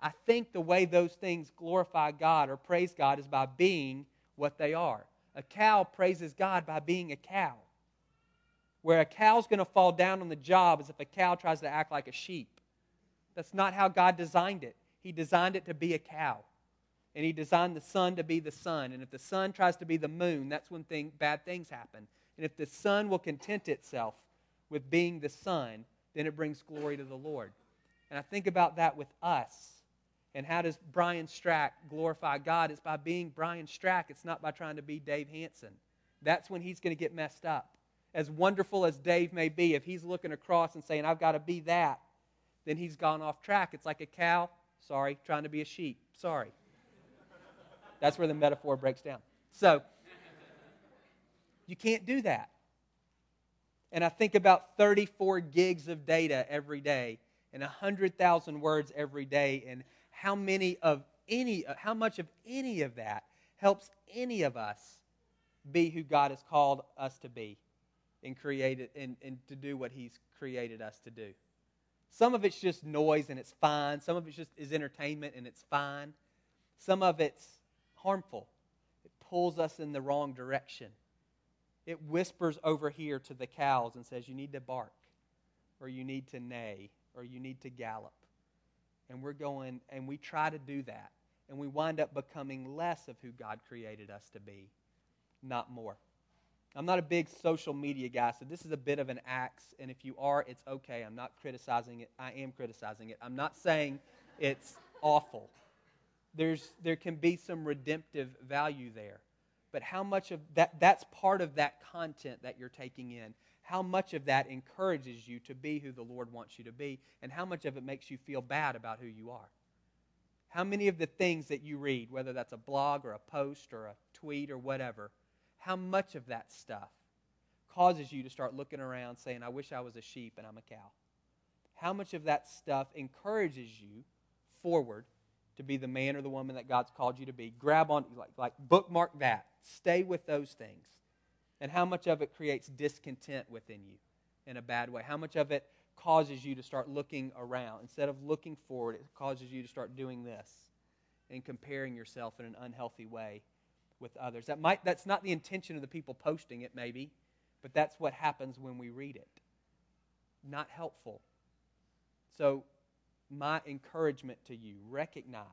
I 0.00 0.10
think 0.26 0.52
the 0.52 0.60
way 0.60 0.84
those 0.84 1.12
things 1.12 1.50
glorify 1.56 2.10
God 2.10 2.50
or 2.50 2.56
praise 2.56 2.92
God 2.92 3.18
is 3.18 3.26
by 3.26 3.46
being 3.46 4.04
what 4.36 4.58
they 4.58 4.74
are. 4.74 5.04
A 5.34 5.42
cow 5.42 5.84
praises 5.84 6.34
God 6.34 6.66
by 6.66 6.80
being 6.80 7.12
a 7.12 7.16
cow 7.16 7.54
where 8.82 9.00
a 9.00 9.04
cow's 9.04 9.46
going 9.46 9.58
to 9.58 9.64
fall 9.64 9.92
down 9.92 10.20
on 10.20 10.28
the 10.28 10.36
job 10.36 10.80
is 10.80 10.90
if 10.90 10.98
a 11.00 11.04
cow 11.04 11.34
tries 11.34 11.60
to 11.60 11.68
act 11.68 11.90
like 11.90 12.08
a 12.08 12.12
sheep. 12.12 12.60
That's 13.34 13.54
not 13.54 13.72
how 13.72 13.88
God 13.88 14.16
designed 14.16 14.64
it. 14.64 14.76
He 15.02 15.12
designed 15.12 15.56
it 15.56 15.66
to 15.66 15.74
be 15.74 15.94
a 15.94 15.98
cow. 15.98 16.38
And 17.14 17.24
He 17.24 17.32
designed 17.32 17.76
the 17.76 17.80
sun 17.80 18.16
to 18.16 18.24
be 18.24 18.40
the 18.40 18.50
sun. 18.50 18.92
And 18.92 19.02
if 19.02 19.10
the 19.10 19.18
sun 19.18 19.52
tries 19.52 19.76
to 19.78 19.86
be 19.86 19.96
the 19.96 20.08
moon, 20.08 20.48
that's 20.48 20.70
when 20.70 20.84
thing, 20.84 21.12
bad 21.18 21.44
things 21.44 21.70
happen. 21.70 22.06
And 22.36 22.44
if 22.44 22.56
the 22.56 22.66
sun 22.66 23.08
will 23.08 23.18
content 23.18 23.68
itself 23.68 24.14
with 24.70 24.90
being 24.90 25.20
the 25.20 25.28
sun, 25.28 25.84
then 26.14 26.26
it 26.26 26.36
brings 26.36 26.62
glory 26.62 26.96
to 26.96 27.04
the 27.04 27.14
Lord. 27.14 27.52
And 28.10 28.18
I 28.18 28.22
think 28.22 28.46
about 28.46 28.76
that 28.76 28.96
with 28.96 29.08
us. 29.22 29.70
And 30.34 30.46
how 30.46 30.62
does 30.62 30.78
Brian 30.92 31.26
Strack 31.26 31.70
glorify 31.90 32.38
God? 32.38 32.70
It's 32.70 32.80
by 32.80 32.96
being 32.96 33.30
Brian 33.34 33.66
Strack. 33.66 34.04
It's 34.08 34.24
not 34.24 34.40
by 34.40 34.50
trying 34.50 34.76
to 34.76 34.82
be 34.82 34.98
Dave 34.98 35.28
Hanson. 35.28 35.72
That's 36.22 36.48
when 36.48 36.62
he's 36.62 36.80
going 36.80 36.96
to 36.96 36.98
get 36.98 37.14
messed 37.14 37.44
up. 37.44 37.74
As 38.14 38.30
wonderful 38.30 38.84
as 38.84 38.98
Dave 38.98 39.32
may 39.32 39.48
be, 39.48 39.74
if 39.74 39.84
he's 39.84 40.04
looking 40.04 40.32
across 40.32 40.74
and 40.74 40.84
saying, 40.84 41.04
I've 41.04 41.20
got 41.20 41.32
to 41.32 41.38
be 41.38 41.60
that, 41.60 42.00
then 42.66 42.76
he's 42.76 42.96
gone 42.96 43.22
off 43.22 43.40
track. 43.42 43.70
It's 43.72 43.86
like 43.86 44.00
a 44.00 44.06
cow, 44.06 44.50
sorry, 44.86 45.18
trying 45.24 45.44
to 45.44 45.48
be 45.48 45.62
a 45.62 45.64
sheep. 45.64 45.98
Sorry. 46.16 46.52
That's 48.00 48.18
where 48.18 48.28
the 48.28 48.34
metaphor 48.34 48.76
breaks 48.76 49.00
down. 49.00 49.18
So, 49.52 49.82
you 51.66 51.76
can't 51.76 52.04
do 52.04 52.22
that. 52.22 52.50
And 53.92 54.02
I 54.04 54.08
think 54.08 54.34
about 54.34 54.76
34 54.76 55.40
gigs 55.40 55.88
of 55.88 56.04
data 56.04 56.46
every 56.50 56.80
day 56.80 57.18
and 57.52 57.62
100,000 57.62 58.60
words 58.60 58.92
every 58.96 59.24
day 59.24 59.64
and 59.66 59.84
how 60.10 60.34
many 60.34 60.78
of 60.82 61.02
any 61.28 61.64
how 61.78 61.94
much 61.94 62.18
of 62.18 62.26
any 62.46 62.82
of 62.82 62.96
that 62.96 63.24
helps 63.56 63.90
any 64.12 64.42
of 64.42 64.56
us 64.56 64.98
be 65.70 65.90
who 65.90 66.02
God 66.02 66.30
has 66.30 66.42
called 66.48 66.82
us 66.96 67.18
to 67.20 67.28
be 67.28 67.58
and 68.22 68.38
created 68.38 68.90
and, 68.94 69.16
and 69.22 69.38
to 69.48 69.56
do 69.56 69.76
what 69.76 69.92
he's 69.92 70.18
created 70.38 70.80
us 70.80 70.98
to 71.04 71.10
do. 71.10 71.32
Some 72.10 72.34
of 72.34 72.44
it's 72.44 72.60
just 72.60 72.84
noise 72.84 73.30
and 73.30 73.38
it's 73.38 73.54
fine. 73.60 74.00
Some 74.00 74.16
of 74.16 74.28
it 74.28 74.34
just 74.34 74.50
is 74.56 74.72
entertainment 74.72 75.34
and 75.36 75.46
it's 75.46 75.64
fine. 75.70 76.12
Some 76.78 77.02
of 77.02 77.20
it's 77.20 77.46
harmful. 77.94 78.48
It 79.04 79.10
pulls 79.28 79.58
us 79.58 79.80
in 79.80 79.92
the 79.92 80.00
wrong 80.00 80.34
direction. 80.34 80.88
It 81.86 82.02
whispers 82.02 82.58
over 82.62 82.90
here 82.90 83.18
to 83.20 83.34
the 83.34 83.46
cows 83.46 83.96
and 83.96 84.06
says, 84.06 84.28
You 84.28 84.34
need 84.34 84.52
to 84.52 84.60
bark, 84.60 84.92
or 85.80 85.88
you 85.88 86.04
need 86.04 86.28
to 86.28 86.40
neigh, 86.40 86.90
or 87.14 87.24
you 87.24 87.40
need 87.40 87.60
to 87.62 87.70
gallop. 87.70 88.12
And 89.10 89.22
we're 89.22 89.32
going, 89.32 89.80
and 89.88 90.06
we 90.06 90.16
try 90.16 90.50
to 90.50 90.58
do 90.58 90.82
that. 90.82 91.10
And 91.48 91.58
we 91.58 91.66
wind 91.66 91.98
up 91.98 92.14
becoming 92.14 92.76
less 92.76 93.08
of 93.08 93.16
who 93.20 93.30
God 93.32 93.60
created 93.68 94.10
us 94.10 94.28
to 94.32 94.40
be, 94.40 94.70
not 95.42 95.70
more. 95.70 95.96
I'm 96.74 96.86
not 96.86 96.98
a 96.98 97.02
big 97.02 97.28
social 97.28 97.74
media 97.74 98.08
guy, 98.08 98.32
so 98.38 98.46
this 98.48 98.64
is 98.64 98.72
a 98.72 98.76
bit 98.76 98.98
of 98.98 99.08
an 99.08 99.20
axe. 99.26 99.74
And 99.78 99.90
if 99.90 100.04
you 100.04 100.14
are, 100.18 100.44
it's 100.48 100.62
okay. 100.66 101.02
I'm 101.02 101.14
not 101.14 101.32
criticizing 101.40 102.00
it. 102.00 102.10
I 102.18 102.32
am 102.32 102.52
criticizing 102.52 103.10
it. 103.10 103.18
I'm 103.20 103.36
not 103.36 103.56
saying 103.56 103.98
it's 104.38 104.76
awful. 105.02 105.50
There's, 106.34 106.70
there 106.82 106.96
can 106.96 107.16
be 107.16 107.36
some 107.36 107.64
redemptive 107.64 108.28
value 108.48 108.90
there. 108.94 109.20
But 109.70 109.82
how 109.82 110.02
much 110.02 110.30
of 110.30 110.40
that, 110.54 110.80
that's 110.80 111.04
part 111.12 111.40
of 111.40 111.54
that 111.56 111.74
content 111.92 112.42
that 112.42 112.56
you're 112.58 112.70
taking 112.70 113.10
in 113.10 113.34
how 113.62 113.80
much 113.80 114.12
of 114.12 114.26
that 114.26 114.48
encourages 114.48 115.26
you 115.26 115.38
to 115.38 115.54
be 115.54 115.78
who 115.78 115.92
the 115.92 116.02
Lord 116.02 116.32
wants 116.32 116.58
you 116.58 116.64
to 116.64 116.72
be, 116.72 116.98
and 117.22 117.32
how 117.32 117.44
much 117.44 117.64
of 117.64 117.76
it 117.76 117.84
makes 117.84 118.10
you 118.10 118.18
feel 118.18 118.42
bad 118.42 118.76
about 118.76 118.98
who 119.00 119.06
you 119.06 119.30
are. 119.30 119.48
How 120.48 120.64
many 120.64 120.88
of 120.88 120.98
the 120.98 121.06
things 121.06 121.46
that 121.46 121.62
you 121.62 121.78
read, 121.78 122.10
whether 122.10 122.32
that's 122.32 122.52
a 122.52 122.58
blog 122.58 123.06
or 123.06 123.12
a 123.12 123.18
post 123.18 123.72
or 123.72 123.86
a 123.86 123.94
tweet 124.12 124.50
or 124.50 124.58
whatever, 124.58 125.10
how 125.64 125.76
much 125.76 126.16
of 126.16 126.26
that 126.26 126.50
stuff 126.50 126.90
causes 127.72 128.12
you 128.12 128.22
to 128.24 128.30
start 128.30 128.54
looking 128.54 128.80
around 128.80 129.16
saying, 129.16 129.42
I 129.42 129.48
wish 129.48 129.72
I 129.72 129.80
was 129.80 129.96
a 129.96 130.02
sheep 130.02 130.34
and 130.36 130.46
I'm 130.46 130.58
a 130.58 130.62
cow? 130.62 130.90
How 131.74 131.92
much 131.92 132.14
of 132.14 132.24
that 132.24 132.48
stuff 132.48 132.88
encourages 132.94 133.68
you 133.80 134.04
forward 134.60 135.04
to 135.56 135.62
be 135.62 135.76
the 135.76 135.88
man 135.88 136.16
or 136.16 136.22
the 136.22 136.28
woman 136.28 136.56
that 136.56 136.68
God's 136.68 136.90
called 136.96 137.18
you 137.18 137.26
to 137.26 137.32
be? 137.32 137.54
Grab 137.58 137.90
on, 137.90 138.04
like, 138.16 138.30
like 138.36 138.52
bookmark 138.58 139.18
that. 139.20 139.46
Stay 139.62 140.02
with 140.02 140.26
those 140.26 140.50
things 140.50 140.86
and 141.60 141.70
how 141.70 141.84
much 141.84 142.08
of 142.08 142.22
it 142.22 142.34
creates 142.34 142.66
discontent 142.66 143.48
within 143.48 143.84
you 143.84 143.94
in 144.48 144.56
a 144.56 144.62
bad 144.62 144.90
way? 144.90 145.02
How 145.06 145.16
much 145.16 145.36
of 145.36 145.52
it 145.52 145.64
causes 145.96 146.44
you 146.44 146.56
to 146.56 146.62
start 146.62 146.88
looking 146.88 147.30
around? 147.38 147.82
Instead 147.82 148.08
of 148.08 148.24
looking 148.24 148.56
forward, 148.66 148.96
it 148.96 149.06
causes 149.14 149.52
you 149.52 149.62
to 149.62 149.68
start 149.68 149.94
doing 149.94 150.24
this 150.24 150.50
and 151.30 151.44
comparing 151.44 151.94
yourself 151.94 152.40
in 152.40 152.46
an 152.46 152.56
unhealthy 152.60 153.06
way 153.06 153.42
with 154.02 154.16
others. 154.16 154.46
That 154.46 154.60
might, 154.60 154.84
that's 154.84 155.06
not 155.06 155.22
the 155.22 155.32
intention 155.32 155.76
of 155.76 155.82
the 155.82 155.88
people 155.88 156.12
posting 156.12 156.62
it, 156.62 156.72
maybe, 156.74 157.10
but 157.62 157.72
that's 157.72 157.94
what 157.98 158.12
happens 158.12 158.58
when 158.58 158.76
we 158.76 158.90
read 158.90 159.16
it. 159.16 159.28
Not 160.46 160.68
helpful. 160.68 161.20
So, 162.36 162.64
my 163.30 163.62
encouragement 163.66 164.38
to 164.48 164.56
you 164.56 164.74
recognize 164.90 165.46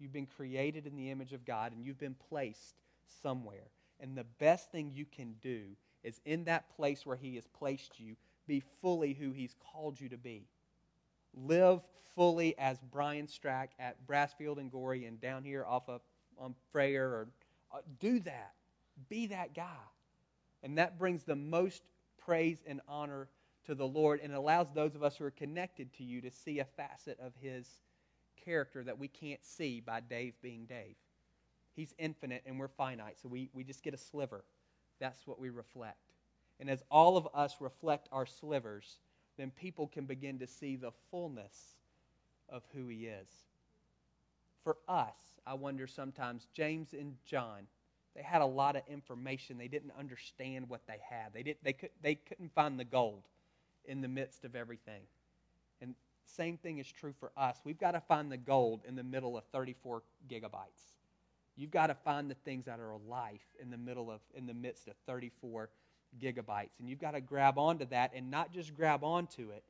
you've 0.00 0.12
been 0.12 0.26
created 0.26 0.86
in 0.86 0.96
the 0.96 1.10
image 1.10 1.32
of 1.32 1.44
God 1.44 1.72
and 1.72 1.84
you've 1.84 2.00
been 2.00 2.16
placed 2.28 2.74
somewhere. 3.22 3.68
And 4.00 4.16
the 4.16 4.26
best 4.40 4.72
thing 4.72 4.90
you 4.92 5.04
can 5.04 5.34
do 5.40 5.60
is 6.02 6.20
in 6.24 6.44
that 6.44 6.74
place 6.74 7.06
where 7.06 7.16
He 7.16 7.36
has 7.36 7.46
placed 7.46 8.00
you, 8.00 8.16
be 8.48 8.62
fully 8.80 9.12
who 9.12 9.30
He's 9.30 9.54
called 9.72 10.00
you 10.00 10.08
to 10.08 10.16
be. 10.16 10.48
Live 11.34 11.82
fully 12.14 12.56
as 12.58 12.78
Brian 12.90 13.26
Strack 13.26 13.68
at 13.78 13.96
Brassfield 14.06 14.58
and 14.58 14.70
Gorrie 14.70 15.06
and 15.06 15.20
down 15.20 15.44
here 15.44 15.64
off 15.64 15.88
of 15.88 16.00
um, 16.40 16.46
on 16.46 16.54
Freyer 16.72 17.06
or 17.06 17.28
uh, 17.74 17.78
do 18.00 18.20
that. 18.20 18.52
Be 19.08 19.26
that 19.26 19.54
guy. 19.54 19.66
And 20.62 20.78
that 20.78 20.98
brings 20.98 21.24
the 21.24 21.36
most 21.36 21.82
praise 22.24 22.62
and 22.66 22.80
honor 22.88 23.28
to 23.66 23.74
the 23.74 23.86
Lord 23.86 24.20
and 24.22 24.32
allows 24.32 24.68
those 24.72 24.94
of 24.94 25.02
us 25.02 25.16
who 25.16 25.24
are 25.24 25.30
connected 25.30 25.92
to 25.94 26.04
you 26.04 26.20
to 26.22 26.30
see 26.30 26.58
a 26.58 26.64
facet 26.64 27.18
of 27.20 27.32
his 27.40 27.68
character 28.44 28.82
that 28.84 28.98
we 28.98 29.08
can't 29.08 29.44
see 29.44 29.80
by 29.80 30.00
Dave 30.00 30.34
being 30.42 30.66
Dave. 30.66 30.96
He's 31.74 31.94
infinite 31.98 32.42
and 32.46 32.58
we're 32.58 32.68
finite, 32.68 33.18
so 33.20 33.28
we, 33.28 33.50
we 33.52 33.64
just 33.64 33.82
get 33.82 33.94
a 33.94 33.98
sliver. 33.98 34.44
That's 35.00 35.26
what 35.26 35.40
we 35.40 35.50
reflect. 35.50 35.98
And 36.60 36.70
as 36.70 36.82
all 36.90 37.16
of 37.16 37.26
us 37.34 37.56
reflect 37.60 38.08
our 38.12 38.26
slivers, 38.26 38.98
then 39.36 39.50
people 39.50 39.88
can 39.88 40.06
begin 40.06 40.38
to 40.38 40.46
see 40.46 40.76
the 40.76 40.92
fullness 41.10 41.74
of 42.48 42.62
who 42.74 42.86
He 42.86 43.06
is. 43.06 43.28
For 44.62 44.76
us, 44.88 45.16
I 45.46 45.54
wonder 45.54 45.86
sometimes, 45.86 46.46
James 46.54 46.92
and 46.92 47.16
John, 47.26 47.66
they 48.16 48.22
had 48.22 48.42
a 48.42 48.46
lot 48.46 48.76
of 48.76 48.82
information. 48.88 49.58
They 49.58 49.68
didn't 49.68 49.92
understand 49.98 50.68
what 50.68 50.82
they 50.86 50.98
had. 51.08 51.34
They, 51.34 51.42
did, 51.42 51.56
they, 51.62 51.72
could, 51.72 51.90
they 52.02 52.14
couldn't 52.14 52.54
find 52.54 52.78
the 52.78 52.84
gold 52.84 53.22
in 53.84 54.00
the 54.00 54.08
midst 54.08 54.44
of 54.44 54.54
everything. 54.54 55.02
And 55.80 55.94
same 56.24 56.56
thing 56.56 56.78
is 56.78 56.90
true 56.90 57.12
for 57.18 57.32
us. 57.36 57.58
We've 57.64 57.78
got 57.78 57.92
to 57.92 58.00
find 58.00 58.30
the 58.30 58.36
gold 58.36 58.82
in 58.86 58.96
the 58.96 59.02
middle 59.02 59.36
of 59.36 59.44
34 59.52 60.02
gigabytes. 60.30 60.94
You've 61.56 61.70
got 61.70 61.88
to 61.88 61.94
find 61.94 62.30
the 62.30 62.34
things 62.34 62.64
that 62.64 62.80
are 62.80 62.96
life 63.08 63.44
in 63.60 63.70
the 63.70 63.76
middle 63.76 64.10
of, 64.10 64.20
in 64.34 64.46
the 64.46 64.54
midst 64.54 64.88
of 64.88 64.94
34 65.06 65.68
gigabytes. 66.20 66.78
And 66.78 66.88
you've 66.88 67.00
got 67.00 67.12
to 67.12 67.20
grab 67.20 67.58
onto 67.58 67.84
that 67.86 68.12
and 68.14 68.30
not 68.30 68.52
just 68.52 68.74
grab 68.74 69.04
onto 69.04 69.50
it. 69.50 69.62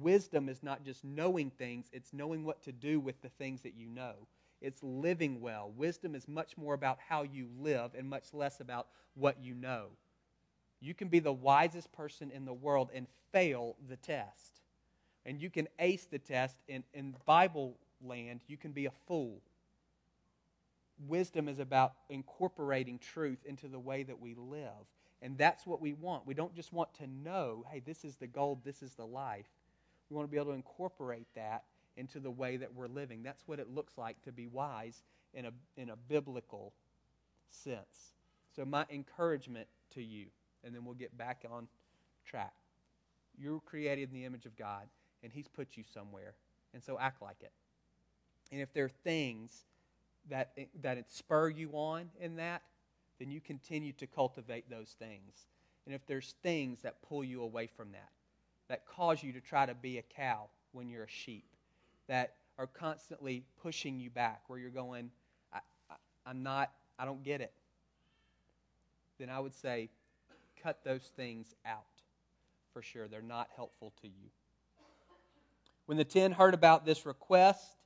Wisdom 0.00 0.48
is 0.48 0.62
not 0.62 0.84
just 0.84 1.04
knowing 1.04 1.50
things, 1.50 1.86
it's 1.92 2.12
knowing 2.12 2.44
what 2.44 2.62
to 2.62 2.72
do 2.72 2.98
with 2.98 3.20
the 3.22 3.28
things 3.28 3.62
that 3.62 3.74
you 3.74 3.86
know. 3.86 4.14
It's 4.62 4.82
living 4.82 5.40
well. 5.40 5.72
Wisdom 5.76 6.14
is 6.14 6.26
much 6.26 6.56
more 6.56 6.74
about 6.74 6.98
how 7.06 7.22
you 7.22 7.48
live 7.60 7.92
and 7.96 8.08
much 8.08 8.32
less 8.32 8.60
about 8.60 8.86
what 9.14 9.42
you 9.42 9.54
know. 9.54 9.88
You 10.80 10.94
can 10.94 11.08
be 11.08 11.18
the 11.18 11.32
wisest 11.32 11.92
person 11.92 12.30
in 12.30 12.44
the 12.44 12.54
world 12.54 12.90
and 12.94 13.06
fail 13.32 13.76
the 13.88 13.96
test. 13.96 14.60
And 15.26 15.40
you 15.40 15.50
can 15.50 15.68
ace 15.78 16.06
the 16.06 16.18
test 16.18 16.56
in, 16.68 16.82
in 16.94 17.14
Bible 17.26 17.76
land, 18.04 18.40
you 18.48 18.56
can 18.56 18.72
be 18.72 18.86
a 18.86 18.92
fool 19.06 19.42
wisdom 21.08 21.48
is 21.48 21.58
about 21.58 21.94
incorporating 22.08 22.98
truth 22.98 23.38
into 23.44 23.68
the 23.68 23.78
way 23.78 24.02
that 24.02 24.20
we 24.20 24.34
live. 24.34 24.86
And 25.20 25.38
that's 25.38 25.66
what 25.66 25.80
we 25.80 25.92
want. 25.92 26.26
We 26.26 26.34
don't 26.34 26.54
just 26.54 26.72
want 26.72 26.92
to 26.94 27.06
know, 27.06 27.64
hey, 27.70 27.80
this 27.84 28.04
is 28.04 28.16
the 28.16 28.26
gold, 28.26 28.60
this 28.64 28.82
is 28.82 28.94
the 28.94 29.06
life. 29.06 29.46
We 30.10 30.16
want 30.16 30.28
to 30.28 30.30
be 30.30 30.36
able 30.36 30.48
to 30.48 30.56
incorporate 30.56 31.26
that 31.34 31.62
into 31.96 32.20
the 32.20 32.30
way 32.30 32.56
that 32.56 32.74
we're 32.74 32.88
living. 32.88 33.22
That's 33.22 33.42
what 33.46 33.58
it 33.58 33.68
looks 33.68 33.98
like 33.98 34.20
to 34.22 34.32
be 34.32 34.46
wise 34.46 35.02
in 35.34 35.46
a, 35.46 35.50
in 35.76 35.90
a 35.90 35.96
biblical 35.96 36.72
sense. 37.50 38.14
So, 38.54 38.64
my 38.64 38.84
encouragement 38.90 39.68
to 39.94 40.02
you, 40.02 40.26
and 40.64 40.74
then 40.74 40.84
we'll 40.84 40.94
get 40.94 41.16
back 41.16 41.44
on 41.50 41.68
track. 42.24 42.54
You're 43.38 43.60
created 43.60 44.10
in 44.10 44.14
the 44.14 44.24
image 44.24 44.46
of 44.46 44.56
God, 44.56 44.88
and 45.22 45.32
He's 45.32 45.48
put 45.48 45.76
you 45.76 45.84
somewhere. 45.92 46.34
And 46.74 46.82
so, 46.82 46.98
act 46.98 47.22
like 47.22 47.40
it. 47.40 47.52
And 48.50 48.60
if 48.60 48.72
there 48.74 48.84
are 48.84 48.90
things 49.04 49.64
that, 50.28 50.56
that 50.82 51.10
spur 51.10 51.48
you 51.48 51.70
on 51.72 52.10
in 52.20 52.36
that, 52.36 52.62
then 53.18 53.30
you 53.30 53.40
continue 53.40 53.92
to 53.94 54.06
cultivate 54.06 54.68
those 54.68 54.94
things. 54.98 55.46
And 55.86 55.94
if 55.94 56.06
there's 56.06 56.34
things 56.42 56.82
that 56.82 57.02
pull 57.02 57.24
you 57.24 57.42
away 57.42 57.66
from 57.66 57.92
that, 57.92 58.10
that 58.68 58.86
cause 58.86 59.22
you 59.22 59.32
to 59.32 59.40
try 59.40 59.66
to 59.66 59.74
be 59.74 59.98
a 59.98 60.02
cow 60.02 60.48
when 60.72 60.88
you're 60.88 61.04
a 61.04 61.08
sheep, 61.08 61.44
that 62.08 62.34
are 62.58 62.66
constantly 62.66 63.44
pushing 63.62 63.98
you 63.98 64.10
back, 64.10 64.42
where 64.46 64.58
you're 64.58 64.70
going, 64.70 65.10
I, 65.52 65.58
I, 65.90 65.94
I'm 66.26 66.42
not, 66.42 66.70
I 66.98 67.04
don't 67.04 67.22
get 67.22 67.40
it, 67.40 67.52
then 69.18 69.30
I 69.30 69.40
would 69.40 69.54
say 69.54 69.88
cut 70.62 70.80
those 70.84 71.10
things 71.16 71.54
out 71.66 71.84
for 72.72 72.82
sure. 72.82 73.08
They're 73.08 73.22
not 73.22 73.48
helpful 73.56 73.92
to 74.02 74.08
you. 74.08 74.30
When 75.86 75.98
the 75.98 76.04
ten 76.04 76.32
heard 76.32 76.54
about 76.54 76.86
this 76.86 77.04
request, 77.04 77.76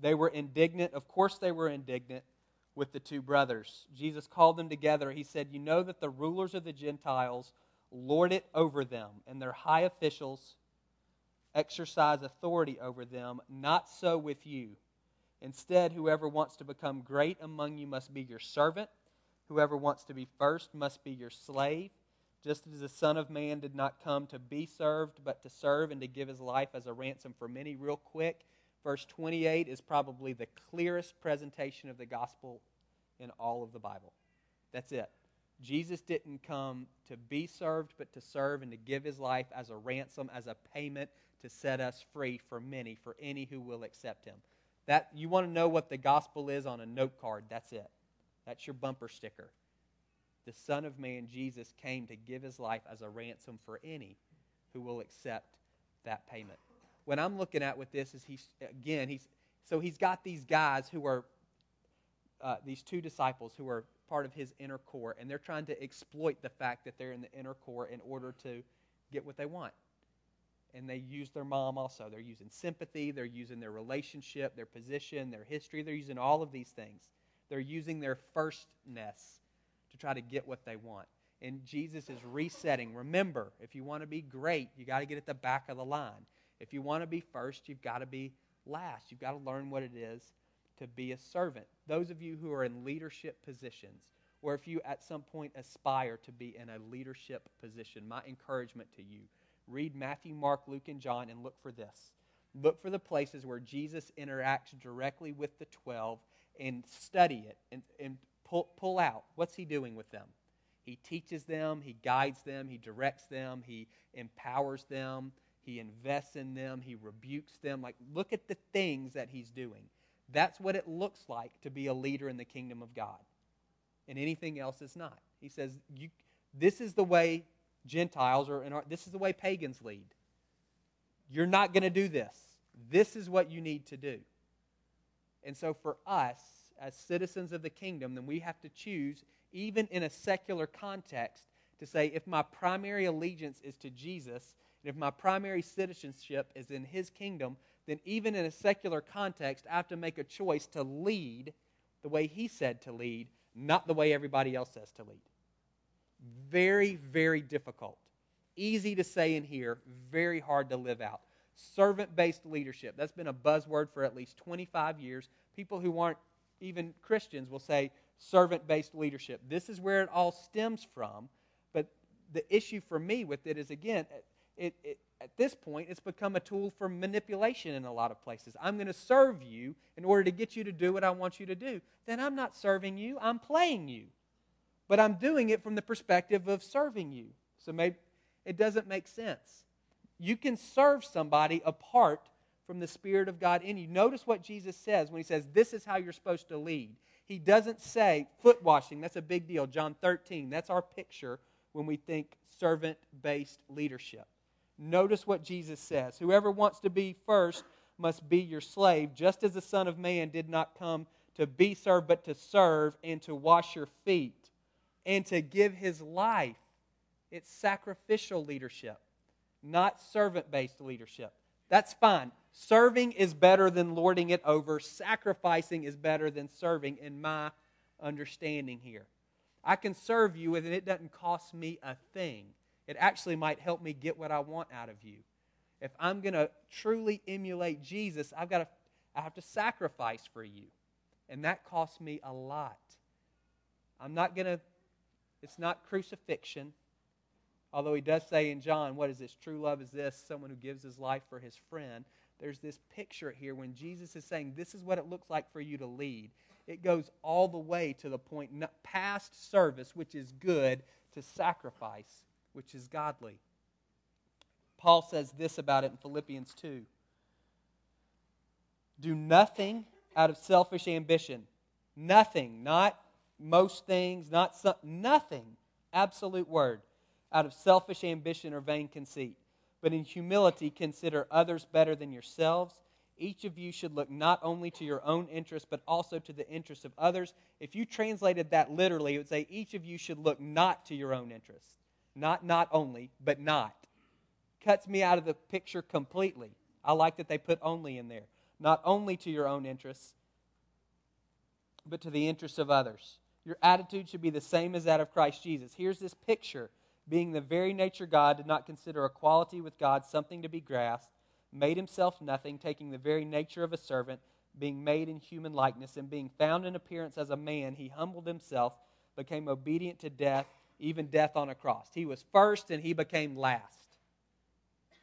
they 0.00 0.14
were 0.14 0.28
indignant. 0.28 0.92
Of 0.92 1.08
course, 1.08 1.38
they 1.38 1.52
were 1.52 1.68
indignant 1.68 2.22
with 2.74 2.92
the 2.92 3.00
two 3.00 3.22
brothers. 3.22 3.86
Jesus 3.94 4.26
called 4.26 4.56
them 4.56 4.68
together. 4.68 5.10
He 5.10 5.22
said, 5.22 5.48
You 5.50 5.58
know 5.58 5.82
that 5.82 6.00
the 6.00 6.10
rulers 6.10 6.54
of 6.54 6.64
the 6.64 6.72
Gentiles 6.72 7.52
lord 7.90 8.32
it 8.32 8.44
over 8.54 8.84
them, 8.84 9.08
and 9.26 9.40
their 9.40 9.52
high 9.52 9.82
officials 9.82 10.56
exercise 11.56 12.22
authority 12.22 12.78
over 12.80 13.04
them. 13.04 13.40
Not 13.48 13.88
so 13.88 14.16
with 14.18 14.46
you. 14.46 14.76
Instead, 15.40 15.92
whoever 15.92 16.28
wants 16.28 16.56
to 16.56 16.64
become 16.64 17.00
great 17.00 17.38
among 17.40 17.76
you 17.78 17.86
must 17.86 18.14
be 18.14 18.22
your 18.22 18.38
servant. 18.38 18.88
Whoever 19.48 19.76
wants 19.76 20.04
to 20.04 20.14
be 20.14 20.28
first 20.38 20.74
must 20.74 21.02
be 21.02 21.10
your 21.10 21.30
slave. 21.30 21.90
Just 22.44 22.66
as 22.72 22.80
the 22.80 22.88
Son 22.88 23.16
of 23.16 23.30
Man 23.30 23.58
did 23.58 23.74
not 23.74 24.02
come 24.04 24.26
to 24.28 24.38
be 24.38 24.66
served, 24.66 25.20
but 25.24 25.42
to 25.42 25.48
serve 25.48 25.90
and 25.90 26.00
to 26.00 26.06
give 26.06 26.28
his 26.28 26.40
life 26.40 26.68
as 26.74 26.86
a 26.86 26.92
ransom 26.92 27.34
for 27.38 27.48
many. 27.48 27.74
Real 27.74 27.96
quick, 27.96 28.44
verse 28.84 29.04
28 29.06 29.66
is 29.66 29.80
probably 29.80 30.32
the 30.32 30.46
clearest 30.70 31.20
presentation 31.20 31.90
of 31.90 31.98
the 31.98 32.06
gospel 32.06 32.60
in 33.18 33.30
all 33.38 33.62
of 33.62 33.72
the 33.72 33.78
Bible. 33.78 34.12
That's 34.72 34.92
it. 34.92 35.10
Jesus 35.62 36.00
didn't 36.02 36.42
come 36.42 36.86
to 37.08 37.16
be 37.16 37.46
served, 37.46 37.94
but 37.96 38.12
to 38.12 38.20
serve 38.20 38.62
and 38.62 38.70
to 38.72 38.76
give 38.76 39.04
his 39.04 39.18
life 39.18 39.46
as 39.54 39.70
a 39.70 39.76
ransom, 39.76 40.30
as 40.34 40.46
a 40.46 40.56
payment 40.74 41.10
to 41.42 41.48
set 41.48 41.80
us 41.80 42.04
free 42.12 42.40
for 42.48 42.60
many, 42.60 42.96
for 43.02 43.16
any 43.20 43.46
who 43.50 43.60
will 43.60 43.84
accept 43.84 44.24
him. 44.24 44.36
That 44.86 45.08
you 45.14 45.28
want 45.28 45.46
to 45.46 45.52
know 45.52 45.68
what 45.68 45.88
the 45.88 45.96
gospel 45.96 46.48
is 46.48 46.66
on 46.66 46.80
a 46.80 46.86
note 46.86 47.20
card, 47.20 47.44
that's 47.48 47.72
it. 47.72 47.88
That's 48.46 48.66
your 48.66 48.74
bumper 48.74 49.08
sticker. 49.08 49.50
The 50.46 50.52
Son 50.52 50.84
of 50.84 50.98
Man, 50.98 51.26
Jesus, 51.30 51.72
came 51.82 52.06
to 52.06 52.16
give 52.16 52.42
his 52.42 52.60
life 52.60 52.82
as 52.90 53.02
a 53.02 53.08
ransom 53.08 53.58
for 53.64 53.80
any 53.82 54.16
who 54.72 54.80
will 54.80 55.00
accept 55.00 55.56
that 56.04 56.26
payment. 56.30 56.58
What 57.04 57.18
I'm 57.18 57.36
looking 57.36 57.62
at 57.62 57.76
with 57.76 57.90
this 57.90 58.14
is 58.14 58.22
he's 58.24 58.48
again, 58.60 59.08
he's 59.08 59.28
so 59.64 59.80
he's 59.80 59.98
got 59.98 60.22
these 60.22 60.44
guys 60.44 60.88
who 60.88 61.04
are 61.06 61.24
uh, 62.40 62.56
these 62.64 62.82
two 62.82 63.00
disciples 63.00 63.52
who 63.56 63.68
are 63.68 63.84
part 64.08 64.24
of 64.24 64.32
his 64.32 64.54
inner 64.60 64.78
core, 64.78 65.16
and 65.18 65.28
they're 65.28 65.38
trying 65.38 65.66
to 65.66 65.82
exploit 65.82 66.40
the 66.42 66.48
fact 66.48 66.84
that 66.84 66.96
they're 66.96 67.12
in 67.12 67.22
the 67.22 67.32
inner 67.32 67.54
core 67.54 67.88
in 67.88 68.00
order 68.08 68.32
to 68.44 68.62
get 69.12 69.24
what 69.24 69.36
they 69.36 69.46
want 69.46 69.72
and 70.76 70.88
they 70.88 71.02
use 71.08 71.30
their 71.30 71.44
mom 71.44 71.78
also. 71.78 72.08
They're 72.10 72.20
using 72.20 72.50
sympathy, 72.50 73.10
they're 73.10 73.24
using 73.24 73.60
their 73.60 73.72
relationship, 73.72 74.54
their 74.54 74.66
position, 74.66 75.30
their 75.30 75.44
history. 75.48 75.82
They're 75.82 75.94
using 75.94 76.18
all 76.18 76.42
of 76.42 76.52
these 76.52 76.68
things. 76.68 77.02
They're 77.48 77.58
using 77.60 78.00
their 78.00 78.18
firstness 78.34 79.40
to 79.90 79.96
try 79.96 80.12
to 80.12 80.20
get 80.20 80.46
what 80.46 80.64
they 80.64 80.76
want. 80.76 81.06
And 81.40 81.64
Jesus 81.64 82.10
is 82.10 82.18
resetting. 82.24 82.94
Remember, 82.94 83.52
if 83.60 83.74
you 83.74 83.84
want 83.84 84.02
to 84.02 84.06
be 84.06 84.20
great, 84.20 84.68
you 84.76 84.84
got 84.84 85.00
to 85.00 85.06
get 85.06 85.18
at 85.18 85.26
the 85.26 85.34
back 85.34 85.68
of 85.68 85.76
the 85.76 85.84
line. 85.84 86.26
If 86.60 86.72
you 86.72 86.82
want 86.82 87.02
to 87.02 87.06
be 87.06 87.20
first, 87.20 87.68
you've 87.68 87.82
got 87.82 87.98
to 87.98 88.06
be 88.06 88.32
last. 88.66 89.10
You've 89.10 89.20
got 89.20 89.32
to 89.32 89.38
learn 89.38 89.70
what 89.70 89.82
it 89.82 89.92
is 89.94 90.22
to 90.78 90.86
be 90.86 91.12
a 91.12 91.18
servant. 91.18 91.66
Those 91.86 92.10
of 92.10 92.20
you 92.20 92.36
who 92.40 92.52
are 92.52 92.64
in 92.64 92.84
leadership 92.84 93.42
positions, 93.44 94.02
or 94.42 94.54
if 94.54 94.66
you 94.66 94.80
at 94.84 95.02
some 95.02 95.22
point 95.22 95.52
aspire 95.56 96.18
to 96.24 96.32
be 96.32 96.56
in 96.60 96.68
a 96.68 96.78
leadership 96.90 97.48
position, 97.62 98.06
my 98.06 98.20
encouragement 98.26 98.88
to 98.96 99.02
you 99.02 99.20
read 99.68 99.94
Matthew, 99.94 100.34
Mark, 100.34 100.62
Luke, 100.66 100.88
and 100.88 101.00
John 101.00 101.30
and 101.30 101.42
look 101.42 101.60
for 101.62 101.72
this. 101.72 102.12
Look 102.54 102.80
for 102.80 102.90
the 102.90 102.98
places 102.98 103.44
where 103.44 103.60
Jesus 103.60 104.10
interacts 104.18 104.78
directly 104.80 105.32
with 105.32 105.58
the 105.58 105.66
12 105.66 106.18
and 106.58 106.84
study 106.86 107.46
it 107.48 107.58
and, 107.70 107.82
and 108.00 108.16
pull, 108.44 108.68
pull 108.76 108.98
out 108.98 109.24
what's 109.34 109.54
he 109.54 109.64
doing 109.64 109.94
with 109.94 110.10
them. 110.10 110.26
He 110.82 110.96
teaches 110.96 111.44
them, 111.44 111.80
he 111.82 111.96
guides 112.02 112.42
them, 112.42 112.68
he 112.68 112.78
directs 112.78 113.24
them, 113.24 113.62
he 113.66 113.88
empowers 114.14 114.84
them, 114.84 115.32
he 115.60 115.80
invests 115.80 116.36
in 116.36 116.54
them, 116.54 116.80
he 116.80 116.94
rebukes 116.94 117.56
them. 117.56 117.82
Like, 117.82 117.96
look 118.14 118.32
at 118.32 118.46
the 118.46 118.56
things 118.72 119.12
that 119.14 119.28
he's 119.30 119.50
doing. 119.50 119.82
That's 120.32 120.60
what 120.60 120.76
it 120.76 120.86
looks 120.88 121.24
like 121.28 121.50
to 121.62 121.70
be 121.70 121.88
a 121.88 121.94
leader 121.94 122.28
in 122.28 122.36
the 122.36 122.44
kingdom 122.44 122.82
of 122.82 122.94
God. 122.94 123.18
And 124.08 124.16
anything 124.18 124.60
else 124.60 124.80
is 124.80 124.94
not. 124.94 125.18
He 125.40 125.48
says, 125.48 125.72
you, 125.92 126.08
This 126.54 126.80
is 126.80 126.94
the 126.94 127.04
way 127.04 127.44
Gentiles 127.86 128.48
or 128.48 128.64
our, 128.72 128.84
this 128.88 129.06
is 129.06 129.12
the 129.12 129.18
way 129.18 129.32
pagans 129.32 129.80
lead. 129.82 130.06
You're 131.30 131.46
not 131.46 131.72
going 131.72 131.82
to 131.82 131.90
do 131.90 132.08
this. 132.08 132.36
This 132.90 133.16
is 133.16 133.28
what 133.28 133.50
you 133.50 133.60
need 133.60 133.86
to 133.86 133.96
do. 133.96 134.18
And 135.44 135.56
so 135.56 135.74
for 135.74 135.96
us 136.06 136.40
as 136.80 136.94
citizens 136.94 137.52
of 137.52 137.62
the 137.62 137.70
kingdom, 137.70 138.14
then 138.14 138.26
we 138.26 138.40
have 138.40 138.60
to 138.60 138.68
choose 138.68 139.24
even 139.52 139.86
in 139.90 140.02
a 140.02 140.10
secular 140.10 140.66
context 140.66 141.44
to 141.78 141.86
say 141.86 142.06
if 142.08 142.26
my 142.26 142.42
primary 142.42 143.06
allegiance 143.06 143.60
is 143.62 143.76
to 143.76 143.90
Jesus 143.90 144.56
and 144.82 144.90
if 144.90 144.96
my 144.96 145.10
primary 145.10 145.62
citizenship 145.62 146.50
is 146.54 146.70
in 146.70 146.84
his 146.84 147.10
kingdom, 147.10 147.56
then 147.86 147.98
even 148.04 148.34
in 148.34 148.44
a 148.44 148.50
secular 148.50 149.00
context, 149.00 149.66
I 149.70 149.76
have 149.76 149.88
to 149.88 149.96
make 149.96 150.18
a 150.18 150.24
choice 150.24 150.66
to 150.68 150.82
lead 150.82 151.52
the 152.02 152.08
way 152.08 152.26
he 152.26 152.48
said 152.48 152.82
to 152.82 152.92
lead, 152.92 153.28
not 153.54 153.86
the 153.86 153.94
way 153.94 154.12
everybody 154.12 154.54
else 154.54 154.70
says 154.72 154.90
to 154.92 155.02
lead. 155.02 155.20
Very, 156.50 156.96
very 156.96 157.40
difficult. 157.40 157.98
Easy 158.56 158.94
to 158.94 159.04
say 159.04 159.36
in 159.36 159.44
here, 159.44 159.78
very 160.10 160.40
hard 160.40 160.70
to 160.70 160.76
live 160.76 161.00
out. 161.00 161.20
Servant 161.54 162.14
based 162.14 162.44
leadership. 162.46 162.94
That's 162.96 163.12
been 163.12 163.28
a 163.28 163.34
buzzword 163.34 163.90
for 163.92 164.04
at 164.04 164.14
least 164.14 164.36
25 164.38 164.98
years. 164.98 165.28
People 165.54 165.80
who 165.80 165.98
aren't 165.98 166.18
even 166.60 166.94
Christians 167.02 167.50
will 167.50 167.58
say 167.58 167.90
servant 168.18 168.66
based 168.66 168.94
leadership. 168.94 169.40
This 169.48 169.68
is 169.68 169.80
where 169.80 170.02
it 170.02 170.08
all 170.12 170.32
stems 170.32 170.86
from. 170.94 171.28
But 171.72 171.86
the 172.32 172.44
issue 172.54 172.80
for 172.88 172.98
me 172.98 173.24
with 173.24 173.46
it 173.46 173.58
is, 173.58 173.70
again, 173.70 174.06
it, 174.56 174.74
it, 174.82 174.98
at 175.20 175.30
this 175.36 175.54
point, 175.54 175.88
it's 175.90 176.00
become 176.00 176.36
a 176.36 176.40
tool 176.40 176.72
for 176.78 176.88
manipulation 176.88 177.74
in 177.74 177.84
a 177.84 177.92
lot 177.92 178.10
of 178.10 178.22
places. 178.22 178.54
I'm 178.60 178.76
going 178.76 178.86
to 178.86 178.92
serve 178.92 179.42
you 179.42 179.74
in 179.96 180.04
order 180.04 180.24
to 180.24 180.30
get 180.30 180.56
you 180.56 180.64
to 180.64 180.72
do 180.72 180.92
what 180.92 181.04
I 181.04 181.10
want 181.10 181.40
you 181.40 181.46
to 181.46 181.54
do. 181.54 181.80
Then 182.06 182.20
I'm 182.20 182.34
not 182.34 182.54
serving 182.56 182.96
you, 182.98 183.18
I'm 183.20 183.38
playing 183.38 183.88
you 183.88 184.06
but 184.88 185.00
I'm 185.00 185.14
doing 185.14 185.50
it 185.50 185.62
from 185.62 185.74
the 185.74 185.82
perspective 185.82 186.48
of 186.48 186.62
serving 186.62 187.12
you. 187.12 187.26
So 187.58 187.72
maybe 187.72 187.96
it 188.44 188.56
doesn't 188.56 188.86
make 188.86 189.08
sense. 189.08 189.64
You 190.18 190.36
can 190.36 190.56
serve 190.56 191.04
somebody 191.04 191.60
apart 191.64 192.28
from 192.66 192.80
the 192.80 192.86
Spirit 192.86 193.28
of 193.28 193.38
God 193.38 193.62
in 193.62 193.76
you. 193.76 193.86
Notice 193.86 194.26
what 194.26 194.42
Jesus 194.42 194.76
says 194.76 195.10
when 195.10 195.18
he 195.18 195.24
says, 195.24 195.46
This 195.52 195.72
is 195.72 195.84
how 195.84 195.96
you're 195.96 196.12
supposed 196.12 196.48
to 196.48 196.58
lead. 196.58 196.96
He 197.26 197.38
doesn't 197.38 197.80
say 197.80 198.28
foot 198.42 198.62
washing, 198.62 199.00
that's 199.00 199.16
a 199.16 199.22
big 199.22 199.48
deal. 199.48 199.66
John 199.66 199.96
13, 200.00 200.48
that's 200.48 200.70
our 200.70 200.82
picture 200.82 201.40
when 201.72 201.86
we 201.86 201.96
think 201.96 202.36
servant 202.58 202.98
based 203.22 203.60
leadership. 203.68 204.26
Notice 204.78 205.26
what 205.26 205.42
Jesus 205.42 205.80
says 205.80 206.18
Whoever 206.18 206.50
wants 206.50 206.80
to 206.80 206.90
be 206.90 207.16
first 207.26 207.64
must 207.98 208.28
be 208.28 208.38
your 208.38 208.60
slave, 208.60 209.14
just 209.14 209.42
as 209.42 209.54
the 209.54 209.60
Son 209.60 209.88
of 209.88 209.98
Man 209.98 210.28
did 210.28 210.48
not 210.48 210.78
come 210.78 211.06
to 211.34 211.46
be 211.46 211.74
served, 211.74 212.06
but 212.06 212.24
to 212.24 212.34
serve 212.34 212.94
and 213.02 213.20
to 213.22 213.34
wash 213.34 213.74
your 213.74 213.88
feet 214.04 214.45
and 215.06 215.24
to 215.26 215.40
give 215.40 215.72
his 215.72 216.02
life. 216.02 216.56
It's 217.30 217.50
sacrificial 217.50 218.44
leadership, 218.44 218.98
not 219.62 220.00
servant 220.00 220.50
based 220.50 220.80
leadership. 220.80 221.32
That's 221.68 221.94
fine. 221.94 222.32
Serving 222.52 223.12
is 223.12 223.34
better 223.34 223.70
than 223.70 223.94
lording 223.94 224.30
it 224.30 224.42
over, 224.44 224.80
sacrificing 224.80 225.84
is 225.84 225.96
better 225.96 226.30
than 226.30 226.48
serving, 226.48 226.98
in 226.98 227.20
my 227.20 227.50
understanding 228.02 228.80
here. 228.82 229.06
I 229.64 229.76
can 229.76 229.94
serve 229.94 230.36
you 230.36 230.54
and 230.54 230.66
it 230.66 230.84
doesn't 230.84 231.12
cost 231.12 231.52
me 231.54 231.78
a 231.82 231.96
thing. 232.14 232.46
It 232.86 232.96
actually 232.98 233.36
might 233.36 233.58
help 233.58 233.82
me 233.82 233.92
get 233.92 234.16
what 234.18 234.30
I 234.30 234.40
want 234.40 234.68
out 234.72 234.88
of 234.88 235.02
you. 235.02 235.16
If 235.80 235.90
I'm 235.98 236.20
going 236.20 236.34
to 236.34 236.50
truly 236.70 237.20
emulate 237.26 237.82
Jesus, 237.82 238.32
I've 238.36 238.48
got 238.48 238.58
to 238.58 238.68
I 239.16 239.22
have 239.22 239.34
to 239.34 239.42
sacrifice 239.42 240.28
for 240.32 240.44
you. 240.44 240.64
And 241.28 241.44
that 241.44 241.64
costs 241.64 242.00
me 242.00 242.20
a 242.22 242.32
lot. 242.32 242.78
I'm 243.98 244.14
not 244.14 244.36
going 244.36 244.46
to 244.46 244.60
it's 245.42 245.58
not 245.58 245.84
crucifixion. 245.88 246.72
Although 247.72 247.94
he 247.94 248.00
does 248.00 248.26
say 248.26 248.50
in 248.50 248.60
John, 248.60 248.96
what 248.96 249.10
is 249.10 249.18
this? 249.18 249.34
True 249.34 249.60
love 249.60 249.82
is 249.82 249.90
this 249.90 250.22
someone 250.26 250.50
who 250.50 250.56
gives 250.56 250.82
his 250.82 250.98
life 250.98 251.22
for 251.28 251.38
his 251.38 251.56
friend. 251.68 252.04
There's 252.40 252.58
this 252.58 252.80
picture 252.94 253.30
here 253.30 253.54
when 253.54 253.74
Jesus 253.74 254.16
is 254.16 254.24
saying, 254.24 254.54
This 254.56 254.74
is 254.74 254.82
what 254.82 254.98
it 254.98 255.08
looks 255.08 255.30
like 255.30 255.50
for 255.52 255.60
you 255.60 255.78
to 255.78 255.86
lead. 255.86 256.30
It 256.66 256.82
goes 256.82 257.10
all 257.22 257.48
the 257.48 257.58
way 257.58 257.94
to 258.00 258.08
the 258.08 258.18
point 258.18 258.50
past 258.82 259.50
service, 259.50 259.94
which 259.94 260.14
is 260.14 260.32
good, 260.32 260.82
to 261.12 261.22
sacrifice, 261.22 262.24
which 262.52 262.74
is 262.74 262.88
godly. 262.88 263.38
Paul 264.78 265.02
says 265.02 265.32
this 265.32 265.58
about 265.58 265.84
it 265.84 265.92
in 265.92 265.96
Philippians 265.96 266.54
2 266.54 266.82
Do 269.00 269.14
nothing 269.14 269.84
out 270.16 270.30
of 270.30 270.36
selfish 270.36 270.88
ambition. 270.88 271.46
Nothing, 271.96 272.62
not 272.62 272.98
most 273.38 273.86
things, 273.86 274.30
not 274.30 274.56
some, 274.56 274.74
nothing, 274.82 275.56
absolute 275.92 276.48
word, 276.48 276.80
out 277.32 277.46
of 277.46 277.52
selfish 277.52 278.04
ambition 278.04 278.54
or 278.54 278.60
vain 278.60 278.88
conceit. 278.88 279.36
But 279.82 279.92
in 279.92 280.04
humility, 280.04 280.70
consider 280.70 281.26
others 281.30 281.66
better 281.70 281.94
than 281.94 282.12
yourselves. 282.12 282.74
Each 283.18 283.44
of 283.44 283.58
you 283.58 283.72
should 283.72 283.94
look 283.94 284.10
not 284.10 284.40
only 284.42 284.70
to 284.72 284.84
your 284.84 285.04
own 285.04 285.28
interest, 285.28 285.66
but 285.70 285.82
also 285.86 286.18
to 286.18 286.32
the 286.32 286.48
interests 286.48 286.84
of 286.84 286.92
others. 286.98 287.34
If 287.60 287.74
you 287.74 287.84
translated 287.84 288.50
that 288.50 288.70
literally, 288.70 289.14
it 289.14 289.18
would 289.18 289.28
say, 289.28 289.46
each 289.48 289.74
of 289.74 289.84
you 289.84 289.96
should 289.98 290.18
look 290.18 290.40
not 290.40 290.84
to 290.86 290.94
your 290.94 291.14
own 291.14 291.30
interests. 291.30 291.74
Not 292.14 292.44
not 292.44 292.68
only, 292.72 293.10
but 293.22 293.38
not. 293.38 293.74
Cuts 294.64 294.88
me 294.88 295.02
out 295.02 295.18
of 295.18 295.24
the 295.24 295.34
picture 295.34 295.82
completely. 295.82 296.50
I 296.84 296.92
like 296.92 297.16
that 297.16 297.28
they 297.28 297.38
put 297.38 297.58
only 297.62 297.98
in 297.98 298.08
there. 298.08 298.26
Not 298.58 298.80
only 298.84 299.16
to 299.18 299.30
your 299.30 299.46
own 299.46 299.66
interests, 299.66 300.14
but 301.84 302.00
to 302.00 302.10
the 302.10 302.28
interests 302.28 302.58
of 302.58 302.70
others. 302.70 303.18
Your 303.46 303.56
attitude 303.62 304.08
should 304.08 304.20
be 304.20 304.30
the 304.30 304.40
same 304.40 304.74
as 304.74 304.84
that 304.84 305.00
of 305.00 305.12
Christ 305.12 305.42
Jesus. 305.44 305.72
Here's 305.72 306.00
this 306.00 306.14
picture 306.14 306.68
being 307.08 307.30
the 307.30 307.40
very 307.40 307.72
nature 307.72 308.04
God, 308.04 308.36
did 308.36 308.46
not 308.46 308.66
consider 308.66 309.04
equality 309.04 309.60
with 309.60 309.78
God 309.78 310.04
something 310.04 310.42
to 310.42 310.48
be 310.48 310.60
grasped, 310.60 311.12
made 311.52 311.76
himself 311.76 312.20
nothing, 312.20 312.58
taking 312.58 312.90
the 312.90 312.98
very 312.98 313.24
nature 313.24 313.62
of 313.62 313.72
a 313.72 313.76
servant, 313.76 314.18
being 314.58 314.82
made 314.82 315.08
in 315.08 315.20
human 315.20 315.52
likeness, 315.52 315.96
and 315.96 316.10
being 316.10 316.28
found 316.36 316.66
in 316.66 316.74
appearance 316.74 317.16
as 317.16 317.30
a 317.30 317.36
man, 317.36 317.76
he 317.76 317.86
humbled 317.86 318.26
himself, 318.26 318.72
became 319.14 319.46
obedient 319.46 320.00
to 320.00 320.10
death, 320.10 320.46
even 320.80 321.06
death 321.06 321.36
on 321.36 321.48
a 321.48 321.54
cross. 321.54 321.88
He 321.94 322.04
was 322.04 322.24
first 322.32 322.72
and 322.72 322.82
he 322.82 322.92
became 322.92 323.36
last. 323.36 323.96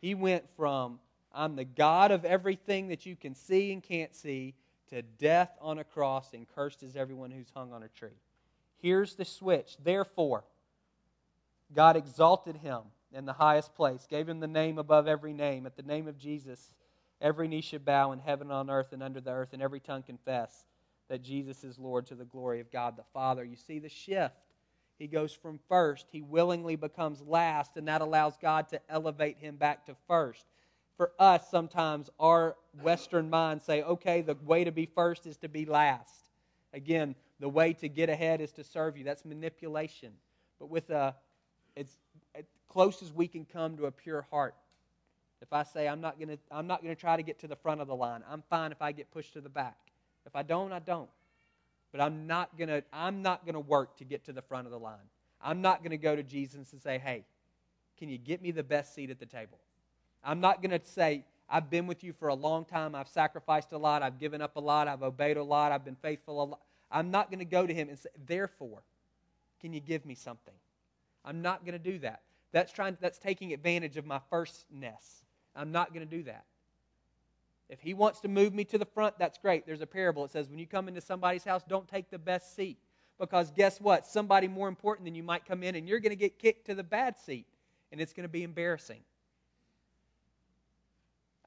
He 0.01 0.15
went 0.15 0.43
from, 0.57 0.99
I'm 1.31 1.55
the 1.55 1.63
God 1.63 2.11
of 2.11 2.25
everything 2.25 2.89
that 2.89 3.05
you 3.05 3.15
can 3.15 3.35
see 3.35 3.71
and 3.71 3.81
can't 3.81 4.13
see, 4.13 4.55
to 4.89 5.01
death 5.01 5.51
on 5.61 5.79
a 5.79 5.83
cross, 5.85 6.33
and 6.33 6.45
cursed 6.53 6.83
is 6.83 6.97
everyone 6.97 7.31
who's 7.31 7.49
hung 7.55 7.71
on 7.71 7.83
a 7.83 7.87
tree. 7.87 8.19
Here's 8.83 9.15
the 9.15 9.23
switch. 9.23 9.77
Therefore, 9.81 10.43
God 11.73 11.95
exalted 11.95 12.57
him 12.57 12.81
in 13.13 13.25
the 13.25 13.33
highest 13.33 13.73
place, 13.75 14.05
gave 14.09 14.27
him 14.27 14.41
the 14.41 14.47
name 14.47 14.77
above 14.77 15.07
every 15.07 15.31
name. 15.31 15.65
At 15.65 15.77
the 15.77 15.83
name 15.83 16.05
of 16.09 16.17
Jesus, 16.17 16.73
every 17.21 17.47
knee 17.47 17.61
should 17.61 17.85
bow 17.85 18.11
in 18.11 18.19
heaven, 18.19 18.51
on 18.51 18.69
earth, 18.69 18.91
and 18.91 19.01
under 19.01 19.21
the 19.21 19.31
earth, 19.31 19.53
and 19.53 19.61
every 19.61 19.79
tongue 19.79 20.03
confess 20.03 20.65
that 21.07 21.23
Jesus 21.23 21.63
is 21.63 21.79
Lord 21.79 22.05
to 22.07 22.15
the 22.15 22.25
glory 22.25 22.59
of 22.59 22.71
God 22.71 22.97
the 22.97 23.05
Father. 23.13 23.45
You 23.45 23.55
see 23.55 23.79
the 23.79 23.87
shift. 23.87 24.35
He 24.99 25.07
goes 25.07 25.33
from 25.33 25.59
first, 25.69 26.07
he 26.11 26.21
willingly 26.21 26.75
becomes 26.75 27.21
last, 27.21 27.77
and 27.77 27.87
that 27.87 28.01
allows 28.01 28.35
God 28.37 28.67
to 28.69 28.81
elevate 28.89 29.37
him 29.37 29.55
back 29.55 29.85
to 29.85 29.95
first. 30.07 30.45
For 30.97 31.11
us, 31.19 31.49
sometimes 31.49 32.09
our 32.19 32.57
Western 32.81 33.29
minds 33.29 33.63
say, 33.63 33.81
okay, 33.81 34.21
the 34.21 34.37
way 34.45 34.65
to 34.65 34.71
be 34.71 34.85
first 34.85 35.25
is 35.25 35.37
to 35.37 35.47
be 35.47 35.65
last. 35.65 36.29
Again, 36.73 37.15
the 37.43 37.49
way 37.49 37.73
to 37.73 37.89
get 37.89 38.07
ahead 38.07 38.39
is 38.39 38.53
to 38.53 38.63
serve 38.63 38.95
you. 38.95 39.03
That's 39.03 39.25
manipulation. 39.25 40.13
But 40.59 40.69
with 40.69 40.89
a, 40.91 41.13
it's 41.75 41.97
as 42.33 42.45
close 42.69 43.03
as 43.03 43.11
we 43.11 43.27
can 43.27 43.43
come 43.43 43.75
to 43.75 43.87
a 43.87 43.91
pure 43.91 44.25
heart. 44.31 44.55
If 45.41 45.51
I 45.51 45.63
say 45.63 45.89
I'm 45.89 45.99
not 45.99 46.17
gonna, 46.17 46.37
I'm 46.49 46.67
not 46.67 46.81
gonna 46.81 46.95
try 46.95 47.17
to 47.17 47.21
get 47.21 47.39
to 47.39 47.49
the 47.49 47.57
front 47.57 47.81
of 47.81 47.89
the 47.89 47.95
line. 47.97 48.23
I'm 48.31 48.43
fine 48.49 48.71
if 48.71 48.81
I 48.81 48.93
get 48.93 49.11
pushed 49.11 49.33
to 49.33 49.41
the 49.41 49.49
back. 49.49 49.75
If 50.25 50.37
I 50.37 50.43
don't, 50.43 50.71
I 50.71 50.79
don't. 50.79 51.09
But 51.91 51.99
I'm 51.99 52.27
not 52.27 52.57
gonna, 52.57 52.81
I'm 52.93 53.21
not 53.21 53.45
gonna 53.45 53.59
work 53.59 53.97
to 53.97 54.05
get 54.05 54.23
to 54.23 54.31
the 54.31 54.41
front 54.41 54.65
of 54.65 54.71
the 54.71 54.79
line. 54.79 55.09
I'm 55.41 55.61
not 55.61 55.83
gonna 55.83 55.97
go 55.97 56.15
to 56.15 56.23
Jesus 56.23 56.71
and 56.71 56.81
say, 56.81 56.97
Hey, 56.97 57.25
can 57.99 58.07
you 58.07 58.17
get 58.17 58.41
me 58.41 58.51
the 58.51 58.63
best 58.63 58.95
seat 58.95 59.09
at 59.09 59.19
the 59.19 59.25
table? 59.25 59.59
I'm 60.23 60.39
not 60.39 60.61
gonna 60.61 60.79
say, 60.85 61.25
I've 61.49 61.69
been 61.69 61.87
with 61.87 62.05
you 62.05 62.13
for 62.13 62.29
a 62.29 62.35
long 62.35 62.63
time. 62.63 62.95
I've 62.95 63.09
sacrificed 63.09 63.73
a 63.73 63.77
lot. 63.77 64.01
I've 64.01 64.17
given 64.17 64.41
up 64.41 64.55
a 64.55 64.61
lot. 64.61 64.87
I've 64.87 65.03
obeyed 65.03 65.35
a 65.35 65.43
lot. 65.43 65.73
I've 65.73 65.83
been 65.83 65.97
faithful 65.97 66.41
a 66.41 66.45
lot. 66.45 66.59
I'm 66.93 67.11
not 67.11 67.29
going 67.29 67.39
to 67.39 67.45
go 67.45 67.65
to 67.65 67.73
him 67.73 67.89
and 67.89 67.97
say, 67.97 68.09
therefore, 68.27 68.83
can 69.59 69.73
you 69.73 69.79
give 69.79 70.05
me 70.05 70.15
something? 70.15 70.53
I'm 71.25 71.41
not 71.41 71.65
going 71.65 71.73
to 71.73 71.91
do 71.91 71.99
that. 71.99 72.21
That's 72.51 72.71
trying 72.71 72.97
that's 73.01 73.17
taking 73.17 73.51
advantage 73.51 73.97
of 73.97 74.05
my 74.05 74.19
firstness. 74.29 75.25
I'm 75.55 75.71
not 75.71 75.93
going 75.93 76.07
to 76.07 76.17
do 76.17 76.23
that. 76.23 76.45
If 77.69 77.81
he 77.81 77.95
wants 77.95 78.19
to 78.21 78.27
move 78.27 78.53
me 78.53 78.63
to 78.65 78.77
the 78.77 78.85
front, 78.85 79.17
that's 79.17 79.39
great. 79.39 79.65
There's 79.65 79.81
a 79.81 79.87
parable. 79.87 80.23
It 80.25 80.31
says 80.31 80.47
when 80.47 80.59
you 80.59 80.67
come 80.67 80.87
into 80.87 81.01
somebody's 81.01 81.43
house, 81.43 81.63
don't 81.67 81.87
take 81.87 82.11
the 82.11 82.19
best 82.19 82.55
seat. 82.55 82.77
Because 83.19 83.51
guess 83.51 83.81
what? 83.81 84.05
Somebody 84.05 84.47
more 84.47 84.67
important 84.67 85.05
than 85.05 85.15
you 85.15 85.23
might 85.23 85.45
come 85.45 85.63
in 85.63 85.75
and 85.75 85.87
you're 85.87 85.99
going 85.99 86.11
to 86.11 86.15
get 86.15 86.37
kicked 86.37 86.67
to 86.67 86.75
the 86.75 86.83
bad 86.83 87.17
seat. 87.17 87.47
And 87.91 87.99
it's 87.99 88.13
going 88.13 88.23
to 88.23 88.31
be 88.31 88.43
embarrassing. 88.43 89.01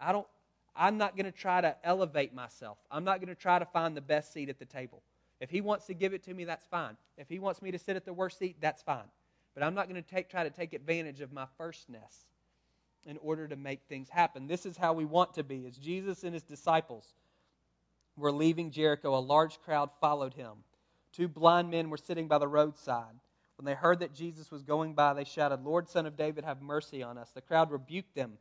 I 0.01 0.13
don't 0.13 0.27
I'm 0.75 0.99
not 0.99 1.17
going 1.17 1.27
to 1.27 1.33
try 1.33 1.61
to 1.61 1.75
elevate 1.85 2.35
myself. 2.35 2.79
I'm 2.91 3.05
not 3.05 3.21
going 3.21 3.35
to 3.35 3.41
try 3.41 3.59
to 3.59 3.65
find 3.65 3.97
the 3.97 4.03
best 4.03 4.33
seat 4.33 4.49
at 4.49 4.59
the 4.59 4.67
table. 4.67 5.03
If 5.41 5.51
he 5.51 5.61
wants 5.61 5.87
to 5.87 5.95
give 5.95 6.15
it 6.15 6.25
to 6.25 6.35
me, 6.35 6.45
that's 6.45 6.67
fine. 6.67 6.97
If 7.19 7.29
he 7.29 7.39
wants 7.39 7.61
me 7.61 7.71
to 7.71 7.79
sit 7.79 7.97
at 7.97 8.05
the 8.05 8.13
worst 8.13 8.39
seat, 8.39 8.57
that's 8.61 8.83
fine. 8.83 9.05
But 9.55 9.63
I'm 9.63 9.75
not 9.75 9.89
going 9.89 10.03
to 10.03 10.09
take, 10.09 10.29
try 10.29 10.45
to 10.45 10.51
take 10.51 10.73
advantage 10.73 11.21
of 11.21 11.33
my 11.33 11.47
firstness 11.59 12.27
in 13.07 13.19
order 13.19 13.47
to 13.49 13.57
make 13.57 13.81
things 13.89 14.09
happen. 14.09 14.47
This 14.47 14.67
is 14.67 14.77
how 14.77 14.93
we 14.93 15.05
want 15.05 15.35
to 15.35 15.45
be. 15.45 15.67
As 15.67 15.77
Jesus 15.77 16.25
and 16.25 16.35
his 16.35 16.43
disciples 16.43 17.15
were 18.17 18.33
leaving 18.33 18.71
Jericho, 18.71 19.17
a 19.17 19.21
large 19.21 19.61
crowd 19.61 19.91
followed 20.01 20.35
him. 20.35 20.53
Two 21.13 21.29
blind 21.29 21.71
men 21.71 21.89
were 21.89 21.97
sitting 21.97 22.29
by 22.29 22.39
the 22.39 22.49
roadside. 22.49 23.15
When 23.57 23.65
they 23.65 23.75
heard 23.75 24.01
that 24.01 24.15
Jesus 24.15 24.51
was 24.51 24.63
going 24.63 24.95
by, 24.95 25.15
they 25.15 25.25
shouted, 25.25 25.65
Lord, 25.65 25.89
Son 25.89 26.05
of 26.05 26.17
David, 26.17 26.45
have 26.45 26.61
mercy 26.61 27.03
on 27.03 27.17
us. 27.17 27.31
The 27.31 27.41
crowd 27.41 27.71
rebuked 27.71 28.15
them, 28.15 28.33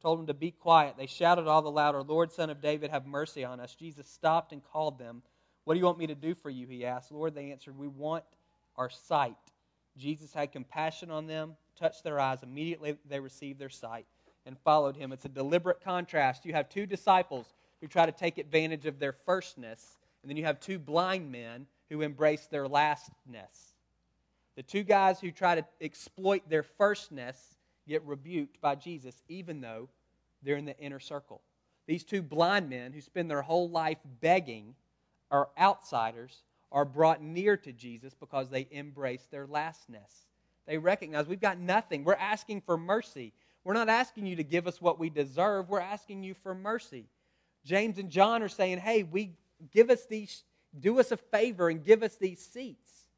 told 0.00 0.20
them 0.20 0.26
to 0.28 0.34
be 0.34 0.52
quiet. 0.52 0.94
They 0.96 1.06
shouted 1.06 1.48
all 1.48 1.62
the 1.62 1.70
louder, 1.70 2.02
Lord, 2.02 2.30
Son 2.30 2.50
of 2.50 2.60
David, 2.60 2.90
have 2.90 3.06
mercy 3.06 3.44
on 3.44 3.58
us. 3.58 3.74
Jesus 3.74 4.06
stopped 4.06 4.52
and 4.52 4.62
called 4.62 4.98
them. 4.98 5.22
What 5.64 5.74
do 5.74 5.80
you 5.80 5.86
want 5.86 5.98
me 5.98 6.08
to 6.08 6.14
do 6.14 6.34
for 6.34 6.50
you? 6.50 6.66
He 6.66 6.84
asked. 6.84 7.12
Lord, 7.12 7.34
they 7.34 7.50
answered, 7.50 7.78
We 7.78 7.88
want 7.88 8.24
our 8.76 8.90
sight. 8.90 9.36
Jesus 9.96 10.32
had 10.32 10.52
compassion 10.52 11.10
on 11.10 11.26
them, 11.26 11.56
touched 11.78 12.04
their 12.04 12.18
eyes. 12.18 12.42
Immediately 12.42 12.96
they 13.08 13.20
received 13.20 13.58
their 13.58 13.68
sight 13.68 14.06
and 14.46 14.58
followed 14.58 14.96
him. 14.96 15.12
It's 15.12 15.24
a 15.24 15.28
deliberate 15.28 15.82
contrast. 15.82 16.44
You 16.44 16.54
have 16.54 16.68
two 16.68 16.86
disciples 16.86 17.52
who 17.80 17.86
try 17.86 18.06
to 18.06 18.12
take 18.12 18.38
advantage 18.38 18.86
of 18.86 18.98
their 18.98 19.12
firstness, 19.12 19.98
and 20.22 20.30
then 20.30 20.36
you 20.36 20.44
have 20.44 20.60
two 20.60 20.78
blind 20.78 21.30
men 21.30 21.66
who 21.90 22.00
embrace 22.00 22.46
their 22.46 22.66
lastness. 22.66 23.74
The 24.56 24.62
two 24.62 24.82
guys 24.82 25.20
who 25.20 25.30
try 25.30 25.54
to 25.54 25.64
exploit 25.80 26.48
their 26.48 26.62
firstness 26.62 27.56
get 27.88 28.04
rebuked 28.04 28.60
by 28.60 28.74
Jesus, 28.74 29.22
even 29.28 29.60
though 29.60 29.88
they're 30.42 30.56
in 30.56 30.64
the 30.64 30.78
inner 30.78 31.00
circle. 31.00 31.40
These 31.86 32.04
two 32.04 32.22
blind 32.22 32.68
men 32.68 32.92
who 32.92 33.00
spend 33.00 33.30
their 33.30 33.42
whole 33.42 33.68
life 33.68 33.98
begging 34.20 34.74
are 35.32 35.48
outsiders 35.58 36.44
are 36.70 36.84
brought 36.84 37.22
near 37.22 37.56
to 37.56 37.72
Jesus 37.72 38.14
because 38.14 38.48
they 38.48 38.68
embrace 38.70 39.26
their 39.30 39.46
lastness. 39.46 40.26
They 40.66 40.78
recognize 40.78 41.26
we've 41.26 41.40
got 41.40 41.58
nothing. 41.58 42.04
We're 42.04 42.14
asking 42.14 42.60
for 42.60 42.76
mercy. 42.76 43.32
We're 43.64 43.74
not 43.74 43.88
asking 43.88 44.26
you 44.26 44.36
to 44.36 44.44
give 44.44 44.66
us 44.66 44.80
what 44.80 44.98
we 44.98 45.10
deserve. 45.10 45.68
We're 45.68 45.80
asking 45.80 46.22
you 46.22 46.34
for 46.34 46.54
mercy. 46.54 47.06
James 47.64 47.98
and 47.98 48.10
John 48.10 48.42
are 48.42 48.48
saying, 48.48 48.78
"Hey, 48.78 49.02
we 49.02 49.36
give 49.72 49.90
us 49.90 50.06
these 50.06 50.44
do 50.78 50.98
us 50.98 51.12
a 51.12 51.16
favor 51.16 51.68
and 51.68 51.84
give 51.84 52.02
us 52.02 52.16
these 52.16 52.44
seats." 52.44 53.08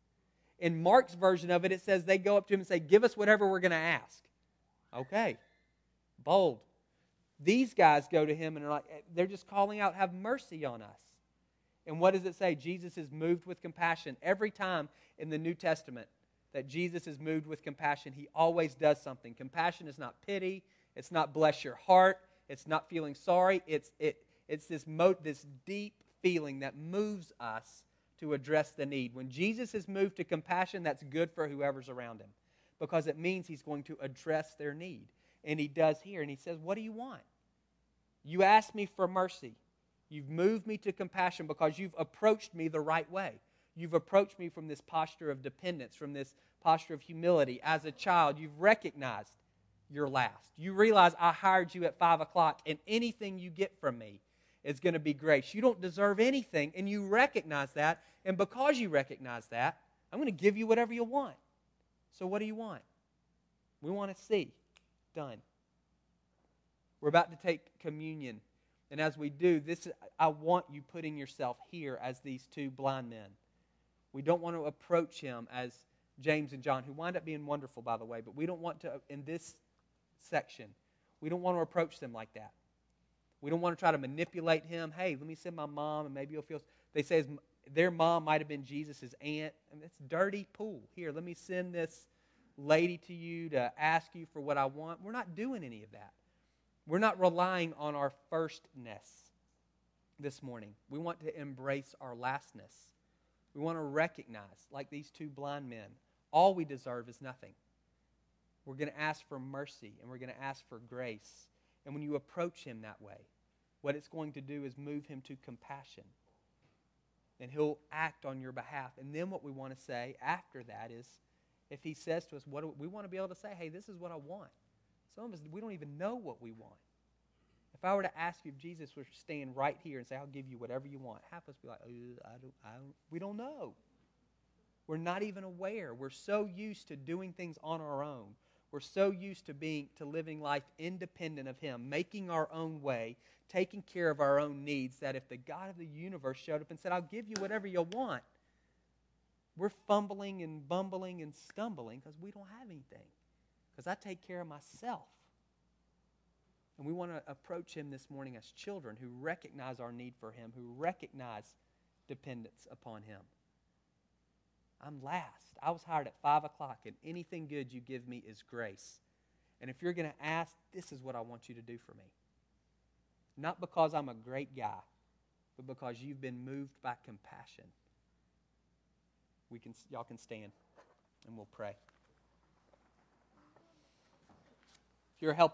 In 0.59 0.83
Mark's 0.83 1.14
version 1.14 1.50
of 1.50 1.64
it, 1.64 1.72
it 1.72 1.83
says 1.83 2.05
they 2.05 2.18
go 2.18 2.37
up 2.37 2.48
to 2.48 2.55
him 2.55 2.61
and 2.61 2.66
say, 2.66 2.79
"Give 2.79 3.05
us 3.05 3.16
whatever 3.16 3.48
we're 3.48 3.61
going 3.61 3.70
to 3.70 3.77
ask." 3.77 4.22
Okay. 4.92 5.37
Bold. 6.18 6.61
These 7.40 7.74
guys 7.74 8.07
go 8.09 8.24
to 8.24 8.35
him 8.35 8.57
and 8.57 8.64
are 8.64 8.70
like 8.70 9.05
they're 9.14 9.27
just 9.27 9.46
calling 9.46 9.81
out, 9.81 9.94
"Have 9.94 10.14
mercy 10.14 10.64
on 10.64 10.83
us." 10.83 11.13
And 11.87 12.01
what 12.01 12.14
does 12.14 12.25
it 12.25 12.35
say? 12.35 12.55
Jesus 12.55 12.97
is 12.97 13.11
moved 13.12 13.47
with 13.47 13.61
compassion. 13.61 14.16
Every 14.23 14.51
time 14.51 14.88
in 15.18 15.29
the 15.29 15.38
New 15.38 15.55
Testament 15.55 16.09
that 16.53 16.68
Jesus 16.68 17.07
is 17.07 17.18
moved 17.18 17.47
with 17.47 17.62
compassion, 17.62 18.12
he 18.12 18.29
always 18.35 18.75
does 18.75 19.01
something. 19.01 19.35
Compassion 19.35 19.88
is 19.88 19.99
not 19.99 20.14
pity, 20.27 20.62
it's 20.97 21.12
not 21.12 21.35
bless 21.35 21.64
your 21.64 21.75
heart, 21.75 22.20
it's 22.49 22.66
not 22.66 22.88
feeling 22.88 23.14
sorry. 23.14 23.62
It's, 23.66 23.90
it, 23.99 24.18
it's 24.49 24.66
this, 24.66 24.87
mo- 24.87 25.16
this 25.23 25.47
deep 25.66 25.94
feeling 26.23 26.61
that 26.61 26.77
moves 26.77 27.33
us 27.40 27.85
to 28.20 28.33
address 28.33 28.70
the 28.70 28.87
need. 28.87 29.14
When 29.14 29.29
Jesus 29.29 29.75
is 29.75 29.88
moved 29.88 30.16
to 30.16 30.25
compassion, 30.25 30.83
that's 30.83 31.03
good 31.03 31.31
for 31.31 31.49
whoever's 31.49 31.88
around 31.88 32.20
him 32.20 32.29
because 32.79 33.07
it 33.07 33.18
means 33.18 33.47
he's 33.47 33.62
going 33.62 33.83
to 33.85 33.97
address 34.01 34.55
their 34.59 34.75
need. 34.75 35.07
And 35.44 35.61
he 35.61 35.68
does 35.68 36.01
here. 36.03 36.23
And 36.23 36.31
he 36.31 36.37
says, 36.37 36.59
What 36.59 36.77
do 36.77 36.81
you 36.81 36.92
want? 36.92 37.20
You 38.25 38.42
asked 38.42 38.75
me 38.75 38.87
for 38.87 39.07
mercy. 39.07 39.57
You've 40.14 40.31
moved 40.31 40.64
me 40.64 40.77
to 40.79 40.92
compassion 40.92 41.48
because 41.48 41.77
you've 41.77 41.94
approached 41.98 42.55
me 42.55 42.68
the 42.68 42.81
right 42.81 43.11
way. 43.11 43.33
You've 43.74 43.94
approached 43.94 44.38
me 44.38 44.48
from 44.48 44.68
this 44.68 44.81
posture 44.81 45.29
of 45.29 45.42
dependence, 45.42 45.96
from 45.96 46.12
this 46.12 46.37
posture 46.62 46.94
of 46.94 47.03
humility. 47.03 47.61
As 47.64 47.85
a 47.85 47.90
child, 47.90 48.38
you've 48.38 48.57
recognized 48.61 49.33
you're 49.90 50.09
last. 50.09 50.53
You 50.57 50.72
realize 50.72 51.16
I 51.18 51.33
hired 51.33 51.74
you 51.74 51.85
at 51.85 51.98
5 51.98 52.20
o'clock, 52.20 52.61
and 52.64 52.79
anything 52.87 53.40
you 53.40 53.50
get 53.50 53.77
from 53.81 53.98
me 53.98 54.20
is 54.62 54.79
going 54.79 54.92
to 54.92 55.00
be 55.00 55.14
grace. 55.14 55.53
You 55.53 55.61
don't 55.61 55.81
deserve 55.81 56.20
anything, 56.20 56.72
and 56.77 56.88
you 56.88 57.09
recognize 57.09 57.72
that. 57.72 58.00
And 58.24 58.37
because 58.37 58.79
you 58.79 58.90
recognize 58.90 59.46
that, 59.46 59.79
I'm 60.12 60.20
going 60.20 60.27
to 60.27 60.42
give 60.42 60.57
you 60.57 60.68
whatever 60.68 60.92
you 60.92 61.03
want. 61.03 61.35
So, 62.16 62.24
what 62.29 62.38
do 62.38 62.44
you 62.44 62.55
want? 62.55 62.83
We 63.83 63.90
want 63.90 64.16
to 64.16 64.22
see. 64.22 64.53
Done. 65.16 65.38
We're 67.00 67.09
about 67.09 67.33
to 67.33 67.46
take 67.46 67.77
communion 67.81 68.40
and 68.94 69.00
as 69.00 69.18
we 69.18 69.28
do, 69.28 69.59
this 69.59 69.88
I 70.20 70.28
want 70.28 70.66
you 70.70 70.80
putting 70.80 71.16
yourself 71.16 71.57
here 71.72 71.98
as 72.00 72.20
these 72.20 72.46
two 72.54 72.70
blind 72.70 73.11
men. 73.11 73.26
We 74.12 74.22
don't 74.22 74.40
want 74.40 74.54
to 74.54 74.66
approach 74.66 75.20
him 75.20 75.48
as 75.52 75.74
James 76.20 76.52
and 76.52 76.62
John, 76.62 76.85
who 76.85 76.92
wind 76.92 77.16
up 77.16 77.24
being 77.24 77.44
wonderful, 77.44 77.83
by 77.83 77.96
the 77.96 78.04
way, 78.04 78.20
but 78.24 78.37
we 78.37 78.46
don't 78.46 78.61
want 78.61 78.78
to, 78.83 79.00
in 79.09 79.24
this 79.24 79.57
section, 80.20 80.66
we 81.20 81.28
don't 81.28 81.42
want 81.42 81.57
to 81.57 81.61
approach 81.61 81.98
them 81.98 82.12
like 82.12 82.33
that. 82.35 82.52
We 83.40 83.50
don't 83.50 83.61
want 83.61 83.76
to 83.76 83.80
try 83.80 83.90
to 83.90 83.98
manipulate 83.98 84.64
him. 84.64 84.94
Hey, 84.96 85.16
let 85.18 85.26
me 85.26 85.35
send 85.35 85.57
my 85.57 85.66
mom, 85.66 86.07
and 86.07 86.14
maybe 86.14 86.35
you'll 86.35 86.42
feel. 86.42 86.62
They 86.92 87.02
say 87.02 87.24
their 87.74 87.90
mom 87.90 88.22
might 88.22 88.40
have 88.42 88.46
been 88.46 88.64
Jesus' 88.64 89.12
aunt. 89.20 89.54
and 89.72 89.83
it's 89.83 89.98
dirty 90.07 90.46
pool. 90.52 90.83
Here, 90.94 91.11
let 91.11 91.24
me 91.24 91.35
send 91.35 91.74
this 91.74 92.07
lady 92.57 92.98
to 93.09 93.12
you 93.12 93.48
to 93.48 93.72
ask 93.76 94.14
you 94.14 94.28
for 94.33 94.40
what 94.40 94.57
I 94.57 94.66
want. 94.66 95.02
We're 95.02 95.11
not 95.11 95.35
doing 95.35 95.64
any 95.64 95.83
of 95.83 95.90
that. 95.90 96.12
We're 96.87 96.99
not 96.99 97.20
relying 97.20 97.73
on 97.79 97.94
our 97.94 98.12
firstness 98.31 99.09
this 100.18 100.42
morning. 100.42 100.75
We 100.88 100.99
want 100.99 101.20
to 101.20 101.40
embrace 101.40 101.94
our 102.01 102.14
lastness. 102.14 102.73
We 103.55 103.62
want 103.62 103.79
to 103.79 103.83
recognize, 103.83 104.66
like 104.70 104.90
these 104.90 105.11
two 105.11 105.29
blind 105.29 105.68
men, 105.68 105.88
all 106.31 106.55
we 106.55 106.64
deserve 106.64 107.09
is 107.09 107.20
nothing. 107.20 107.55
We're 108.66 108.75
going 108.75 108.90
to 108.90 109.01
ask 109.01 109.27
for 109.29 109.38
mercy 109.38 109.94
and 110.01 110.11
we're 110.11 110.18
going 110.18 110.33
to 110.33 110.42
ask 110.42 110.66
for 110.68 110.79
grace. 110.79 111.49
And 111.85 111.94
when 111.94 112.03
you 112.03 112.16
approach 112.16 112.64
Him 112.64 112.83
that 112.83 113.01
way, 113.01 113.27
what 113.85 113.94
it's 113.94 114.09
going 114.09 114.33
to 114.33 114.40
do 114.40 114.64
is 114.64 114.79
move 114.79 115.05
him 115.05 115.20
to 115.27 115.37
compassion. 115.44 116.05
And 117.38 117.51
he'll 117.51 117.77
act 117.92 118.25
on 118.25 118.40
your 118.40 118.51
behalf. 118.51 118.92
And 118.99 119.14
then 119.14 119.29
what 119.29 119.44
we 119.44 119.51
want 119.51 119.77
to 119.77 119.85
say 119.85 120.16
after 120.23 120.62
that 120.62 120.90
is 120.90 121.07
if 121.68 121.83
he 121.83 121.92
says 121.92 122.25
to 122.29 122.37
us, 122.37 122.47
what 122.47 122.79
we 122.79 122.87
want 122.87 123.05
to 123.05 123.11
be 123.11 123.18
able 123.18 123.29
to 123.29 123.35
say, 123.35 123.51
hey, 123.55 123.68
this 123.68 123.90
is 123.90 123.99
what 123.99 124.11
I 124.11 124.16
want. 124.16 124.49
Some 125.14 125.27
of 125.27 125.35
us, 125.35 125.40
we 125.50 125.61
don't 125.61 125.72
even 125.72 125.96
know 125.98 126.16
what 126.16 126.42
we 126.42 126.53
want. 126.53 126.74
If 127.74 127.85
I 127.85 127.94
were 127.94 128.03
to 128.03 128.18
ask 128.18 128.40
you 128.44 128.53
if 128.55 128.59
Jesus 128.59 128.96
was 128.96 129.07
stand 129.20 129.57
right 129.57 129.77
here 129.83 129.98
and 129.98 130.07
say, 130.07 130.16
I'll 130.16 130.27
give 130.27 130.48
you 130.48 130.59
whatever 130.59 130.87
you 130.87 130.98
want, 130.98 131.20
half 131.31 131.42
of 131.48 131.50
us 131.50 131.57
be 131.61 131.68
like, 131.68 131.81
I 131.85 132.38
don't, 132.40 132.55
I 132.64 132.72
don't, 132.77 132.94
we 133.11 133.18
don't 133.18 133.37
know. 133.37 133.74
We're 134.87 134.96
not 134.96 135.22
even 135.22 135.44
aware. 135.44 135.94
We're 135.94 136.11
so 136.11 136.48
used 136.55 136.88
to 136.88 136.96
doing 136.96 137.33
things 137.33 137.59
on 137.62 137.81
our 137.81 138.03
own. 138.03 138.35
We're 138.70 138.81
so 138.81 139.11
used 139.11 139.46
to 139.46 139.55
being 139.55 139.88
to 139.98 140.05
living 140.05 140.40
life 140.40 140.64
independent 140.79 141.48
of 141.48 141.59
him, 141.61 141.88
making 141.88 142.29
our 142.29 142.48
own 142.53 142.83
way, 142.83 143.16
taking 143.48 143.83
care 143.83 144.11
of 144.11 144.20
our 144.20 144.40
own 144.40 144.64
needs 144.64 144.98
that 145.00 145.14
if 145.14 145.29
the 145.29 145.37
God 145.37 145.70
of 145.70 145.79
the 145.79 145.87
universe 145.87 146.38
showed 146.38 146.61
up 146.61 146.70
and 146.70 146.81
said, 146.81 146.90
"I'll 146.90 147.03
give 147.03 147.29
you 147.29 147.37
whatever 147.38 147.66
you 147.66 147.83
want," 147.83 148.22
we're 149.57 149.68
fumbling 149.68 150.42
and 150.42 150.66
bumbling 150.68 151.22
and 151.22 151.35
stumbling 151.35 152.00
because 152.00 152.18
we 152.20 152.31
don't 152.31 152.48
have 152.59 152.68
anything. 152.68 153.07
Because 153.74 153.87
I 153.87 153.94
take 153.94 154.26
care 154.26 154.40
of 154.40 154.46
myself. 154.46 155.08
And 156.78 156.87
we 156.87 156.92
want 156.92 157.12
to 157.12 157.22
approach 157.30 157.74
him 157.74 157.90
this 157.90 158.10
morning 158.10 158.37
as 158.37 158.46
children 158.46 158.96
who 159.00 159.08
recognize 159.20 159.80
our 159.80 159.92
need 159.92 160.14
for 160.18 160.32
him, 160.32 160.52
who 160.56 160.72
recognize 160.76 161.54
dependence 162.08 162.66
upon 162.70 163.02
him. 163.02 163.20
I'm 164.84 165.02
last. 165.02 165.56
I 165.62 165.70
was 165.70 165.82
hired 165.82 166.06
at 166.06 166.20
5 166.20 166.44
o'clock, 166.44 166.80
and 166.84 166.94
anything 167.04 167.46
good 167.46 167.72
you 167.72 167.80
give 167.80 168.06
me 168.06 168.22
is 168.28 168.42
grace. 168.48 168.98
And 169.60 169.70
if 169.70 169.82
you're 169.82 169.92
going 169.92 170.10
to 170.10 170.26
ask, 170.26 170.52
this 170.74 170.92
is 170.92 171.02
what 171.02 171.16
I 171.16 171.20
want 171.20 171.48
you 171.48 171.54
to 171.54 171.62
do 171.62 171.78
for 171.78 171.94
me. 171.94 172.04
Not 173.37 173.60
because 173.60 173.94
I'm 173.94 174.08
a 174.08 174.14
great 174.14 174.54
guy, 174.54 174.80
but 175.56 175.66
because 175.66 176.00
you've 176.00 176.20
been 176.20 176.44
moved 176.44 176.74
by 176.82 176.94
compassion. 177.04 177.64
We 179.48 179.58
can, 179.58 179.74
y'all 179.90 180.04
can 180.04 180.18
stand, 180.18 180.52
and 181.26 181.37
we'll 181.37 181.46
pray. 181.46 181.70
If 181.70 181.76
you're 185.20 185.35
helping, 185.35 185.53